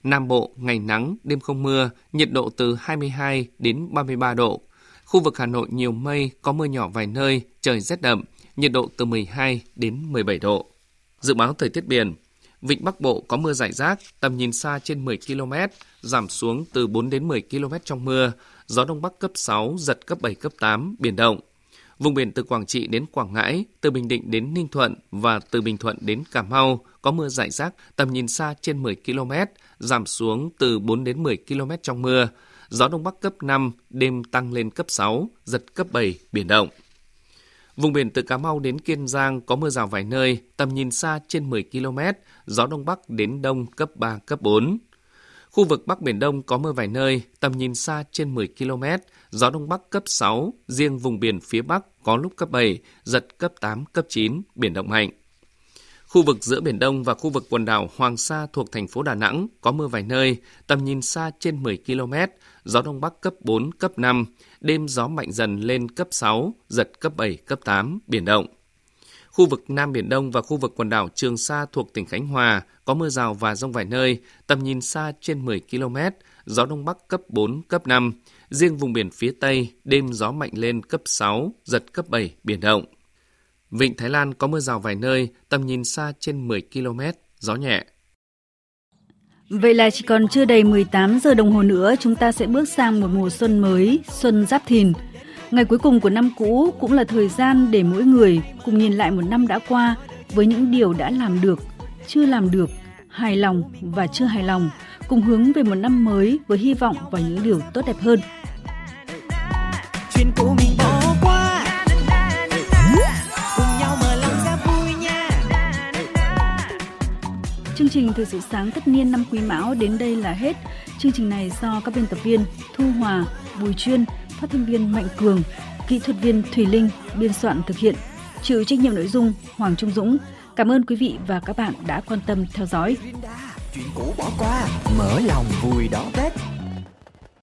Nam 0.02 0.28
Bộ 0.28 0.50
ngày 0.56 0.78
nắng, 0.78 1.16
đêm 1.24 1.40
không 1.40 1.62
mưa, 1.62 1.90
nhiệt 2.12 2.32
độ 2.32 2.50
từ 2.56 2.76
22 2.80 3.46
đến 3.58 3.88
33 3.92 4.34
độ. 4.34 4.60
Khu 5.04 5.20
vực 5.20 5.38
Hà 5.38 5.46
Nội 5.46 5.68
nhiều 5.70 5.92
mây, 5.92 6.30
có 6.42 6.52
mưa 6.52 6.64
nhỏ 6.64 6.88
vài 6.88 7.06
nơi, 7.06 7.42
trời 7.60 7.80
rét 7.80 8.00
đậm, 8.00 8.24
nhiệt 8.56 8.72
độ 8.72 8.90
từ 8.96 9.04
12 9.04 9.62
đến 9.76 10.12
17 10.12 10.38
độ. 10.38 10.66
Dự 11.20 11.34
báo 11.34 11.54
thời 11.54 11.68
tiết 11.68 11.86
biển, 11.86 12.14
Vịnh 12.62 12.84
Bắc 12.84 13.00
Bộ 13.00 13.24
có 13.28 13.36
mưa 13.36 13.52
rải 13.52 13.72
rác, 13.72 13.98
tầm 14.20 14.36
nhìn 14.36 14.52
xa 14.52 14.78
trên 14.78 15.04
10 15.04 15.18
km, 15.26 15.52
giảm 16.02 16.28
xuống 16.28 16.64
từ 16.72 16.86
4 16.86 17.10
đến 17.10 17.28
10 17.28 17.42
km 17.50 17.74
trong 17.84 18.04
mưa, 18.04 18.32
gió 18.66 18.84
Đông 18.84 19.02
Bắc 19.02 19.18
cấp 19.18 19.30
6, 19.34 19.76
giật 19.78 20.06
cấp 20.06 20.18
7, 20.20 20.34
cấp 20.34 20.52
8, 20.60 20.96
biển 20.98 21.16
động. 21.16 21.40
Vùng 21.98 22.14
biển 22.14 22.32
từ 22.32 22.42
Quảng 22.42 22.66
Trị 22.66 22.86
đến 22.86 23.06
Quảng 23.06 23.32
Ngãi, 23.32 23.64
từ 23.80 23.90
Bình 23.90 24.08
Định 24.08 24.30
đến 24.30 24.54
Ninh 24.54 24.68
Thuận 24.68 24.94
và 25.10 25.38
từ 25.38 25.60
Bình 25.60 25.78
Thuận 25.78 25.96
đến 26.00 26.22
Cà 26.32 26.42
Mau 26.42 26.84
có 27.02 27.10
mưa 27.10 27.28
rải 27.28 27.50
rác, 27.50 27.74
tầm 27.96 28.12
nhìn 28.12 28.28
xa 28.28 28.54
trên 28.60 28.82
10 28.82 28.96
km, 29.06 29.32
giảm 29.78 30.06
xuống 30.06 30.50
từ 30.58 30.78
4 30.78 31.04
đến 31.04 31.22
10 31.22 31.36
km 31.48 31.70
trong 31.82 32.02
mưa. 32.02 32.28
Gió 32.68 32.88
Đông 32.88 33.04
Bắc 33.04 33.20
cấp 33.20 33.42
5, 33.42 33.72
đêm 33.90 34.24
tăng 34.24 34.52
lên 34.52 34.70
cấp 34.70 34.86
6, 34.88 35.30
giật 35.44 35.74
cấp 35.74 35.86
7, 35.92 36.18
biển 36.32 36.46
động. 36.46 36.68
Vùng 37.76 37.92
biển 37.92 38.10
từ 38.10 38.22
Cà 38.22 38.36
Mau 38.36 38.58
đến 38.58 38.78
Kiên 38.78 39.08
Giang 39.08 39.40
có 39.40 39.56
mưa 39.56 39.70
rào 39.70 39.86
vài 39.86 40.04
nơi, 40.04 40.42
tầm 40.56 40.68
nhìn 40.68 40.90
xa 40.90 41.20
trên 41.28 41.50
10 41.50 41.64
km, 41.72 41.98
gió 42.46 42.66
Đông 42.66 42.84
Bắc 42.84 43.08
đến 43.08 43.42
Đông 43.42 43.66
cấp 43.66 43.90
3, 43.94 44.18
cấp 44.26 44.42
4. 44.42 44.78
Khu 45.50 45.64
vực 45.64 45.86
Bắc 45.86 46.00
Biển 46.00 46.18
Đông 46.18 46.42
có 46.42 46.58
mưa 46.58 46.72
vài 46.72 46.88
nơi, 46.88 47.22
tầm 47.40 47.52
nhìn 47.52 47.74
xa 47.74 48.04
trên 48.12 48.34
10 48.34 48.48
km, 48.58 48.84
gió 49.36 49.50
Đông 49.50 49.68
Bắc 49.68 49.90
cấp 49.90 50.02
6, 50.06 50.54
riêng 50.68 50.98
vùng 50.98 51.20
biển 51.20 51.40
phía 51.40 51.62
Bắc 51.62 51.84
có 52.02 52.16
lúc 52.16 52.32
cấp 52.36 52.50
7, 52.50 52.78
giật 53.04 53.38
cấp 53.38 53.52
8, 53.60 53.84
cấp 53.84 54.06
9, 54.08 54.42
biển 54.54 54.72
động 54.72 54.88
mạnh. 54.88 55.10
Khu 56.06 56.22
vực 56.22 56.44
giữa 56.44 56.60
Biển 56.60 56.78
Đông 56.78 57.02
và 57.02 57.14
khu 57.14 57.30
vực 57.30 57.46
quần 57.50 57.64
đảo 57.64 57.90
Hoàng 57.96 58.16
Sa 58.16 58.46
thuộc 58.52 58.72
thành 58.72 58.88
phố 58.88 59.02
Đà 59.02 59.14
Nẵng 59.14 59.46
có 59.60 59.72
mưa 59.72 59.88
vài 59.88 60.02
nơi, 60.02 60.36
tầm 60.66 60.84
nhìn 60.84 61.02
xa 61.02 61.30
trên 61.40 61.62
10 61.62 61.78
km, 61.86 62.14
gió 62.64 62.82
Đông 62.82 63.00
Bắc 63.00 63.20
cấp 63.20 63.34
4, 63.40 63.72
cấp 63.72 63.98
5, 63.98 64.24
đêm 64.60 64.88
gió 64.88 65.08
mạnh 65.08 65.32
dần 65.32 65.60
lên 65.60 65.88
cấp 65.88 66.08
6, 66.10 66.54
giật 66.68 67.00
cấp 67.00 67.12
7, 67.16 67.36
cấp 67.36 67.60
8, 67.64 67.98
biển 68.06 68.24
động. 68.24 68.46
Khu 69.30 69.46
vực 69.46 69.64
Nam 69.68 69.92
Biển 69.92 70.08
Đông 70.08 70.30
và 70.30 70.42
khu 70.42 70.56
vực 70.56 70.72
quần 70.76 70.88
đảo 70.88 71.08
Trường 71.14 71.36
Sa 71.36 71.66
thuộc 71.72 71.92
tỉnh 71.92 72.06
Khánh 72.06 72.26
Hòa 72.26 72.62
có 72.84 72.94
mưa 72.94 73.08
rào 73.08 73.34
và 73.34 73.54
rông 73.54 73.72
vài 73.72 73.84
nơi, 73.84 74.20
tầm 74.46 74.64
nhìn 74.64 74.80
xa 74.80 75.12
trên 75.20 75.44
10 75.44 75.60
km, 75.70 75.96
gió 76.46 76.66
Đông 76.66 76.84
Bắc 76.84 77.08
cấp 77.08 77.20
4, 77.28 77.62
cấp 77.62 77.86
5, 77.86 78.12
Riêng 78.50 78.76
vùng 78.76 78.92
biển 78.92 79.10
phía 79.10 79.32
Tây, 79.40 79.72
đêm 79.84 80.12
gió 80.12 80.32
mạnh 80.32 80.50
lên 80.52 80.82
cấp 80.82 81.00
6, 81.04 81.52
giật 81.64 81.92
cấp 81.92 82.08
7, 82.08 82.34
biển 82.44 82.60
động. 82.60 82.84
Vịnh 83.70 83.96
Thái 83.96 84.10
Lan 84.10 84.34
có 84.34 84.46
mưa 84.46 84.60
rào 84.60 84.80
vài 84.80 84.94
nơi, 84.94 85.28
tầm 85.48 85.66
nhìn 85.66 85.84
xa 85.84 86.12
trên 86.20 86.48
10 86.48 86.62
km, 86.72 87.00
gió 87.38 87.54
nhẹ. 87.54 87.84
Vậy 89.50 89.74
là 89.74 89.90
chỉ 89.90 90.02
còn 90.06 90.28
chưa 90.28 90.44
đầy 90.44 90.64
18 90.64 91.20
giờ 91.20 91.34
đồng 91.34 91.52
hồ 91.52 91.62
nữa 91.62 91.94
chúng 92.00 92.14
ta 92.14 92.32
sẽ 92.32 92.46
bước 92.46 92.68
sang 92.68 93.00
một 93.00 93.08
mùa 93.14 93.30
xuân 93.30 93.58
mới, 93.58 94.00
xuân 94.08 94.46
Giáp 94.46 94.62
Thìn. 94.66 94.92
Ngày 95.50 95.64
cuối 95.64 95.78
cùng 95.78 96.00
của 96.00 96.10
năm 96.10 96.30
cũ 96.36 96.74
cũng 96.80 96.92
là 96.92 97.04
thời 97.04 97.28
gian 97.28 97.70
để 97.70 97.82
mỗi 97.82 98.04
người 98.04 98.42
cùng 98.64 98.78
nhìn 98.78 98.92
lại 98.92 99.10
một 99.10 99.22
năm 99.22 99.46
đã 99.46 99.58
qua 99.68 99.96
với 100.34 100.46
những 100.46 100.70
điều 100.70 100.92
đã 100.92 101.10
làm 101.10 101.40
được, 101.40 101.58
chưa 102.06 102.26
làm 102.26 102.50
được, 102.50 102.70
hài 103.08 103.36
lòng 103.36 103.62
và 103.80 104.06
chưa 104.06 104.24
hài 104.24 104.42
lòng, 104.42 104.70
cùng 105.08 105.22
hướng 105.22 105.52
về 105.52 105.62
một 105.62 105.74
năm 105.74 106.04
mới 106.04 106.38
với 106.48 106.58
hy 106.58 106.74
vọng 106.74 106.96
vào 107.10 107.22
những 107.22 107.42
điều 107.42 107.60
tốt 107.74 107.82
đẹp 107.86 107.96
hơn. 108.00 108.20
Chuyện 110.14 110.32
cũ 110.36 110.54
mình 110.58 110.76
bỏ 110.78 111.14
qua 111.22 111.64
Cùng 113.56 113.66
nhau 113.80 113.96
mở 114.00 114.16
lòng 114.16 114.44
ra 114.44 114.56
vui 114.66 114.94
nha 115.00 115.30
Chương 117.76 117.88
trình 117.88 118.12
Thời 118.16 118.24
sự 118.24 118.40
sáng 118.50 118.70
tất 118.70 118.88
niên 118.88 119.12
năm 119.12 119.24
Quý 119.30 119.40
Mão 119.40 119.74
đến 119.74 119.98
đây 119.98 120.16
là 120.16 120.32
hết. 120.32 120.56
Chương 120.98 121.12
trình 121.12 121.28
này 121.28 121.50
do 121.62 121.80
các 121.84 121.94
biên 121.94 122.06
tập 122.06 122.18
viên 122.22 122.44
Thu 122.74 122.84
Hòa, 122.98 123.24
Bùi 123.60 123.74
Chuyên, 123.74 124.04
phát 124.40 124.50
thanh 124.50 124.64
viên 124.64 124.92
Mạnh 124.92 125.08
Cường, 125.16 125.42
kỹ 125.88 125.98
thuật 125.98 126.16
viên 126.20 126.42
Thùy 126.54 126.66
Linh 126.66 126.88
biên 127.18 127.32
soạn 127.32 127.62
thực 127.66 127.78
hiện, 127.78 127.94
chịu 128.42 128.64
trách 128.64 128.78
nhiệm 128.78 128.94
nội 128.94 129.08
dung 129.08 129.32
Hoàng 129.56 129.76
Trung 129.76 129.90
Dũng. 129.90 130.16
Cảm 130.56 130.72
ơn 130.72 130.84
quý 130.84 130.96
vị 130.96 131.16
và 131.26 131.40
các 131.40 131.56
bạn 131.56 131.74
đã 131.86 132.00
quan 132.00 132.20
tâm 132.26 132.44
theo 132.54 132.66
dõi. 132.66 132.96
Chuyện 133.76 133.86
cũ 133.94 134.14
bỏ 134.18 134.30
qua, 134.38 134.68
mở 134.98 135.20
lòng 135.20 135.44
vui 135.62 135.88
đón 135.88 136.10
Tết. 136.12 136.55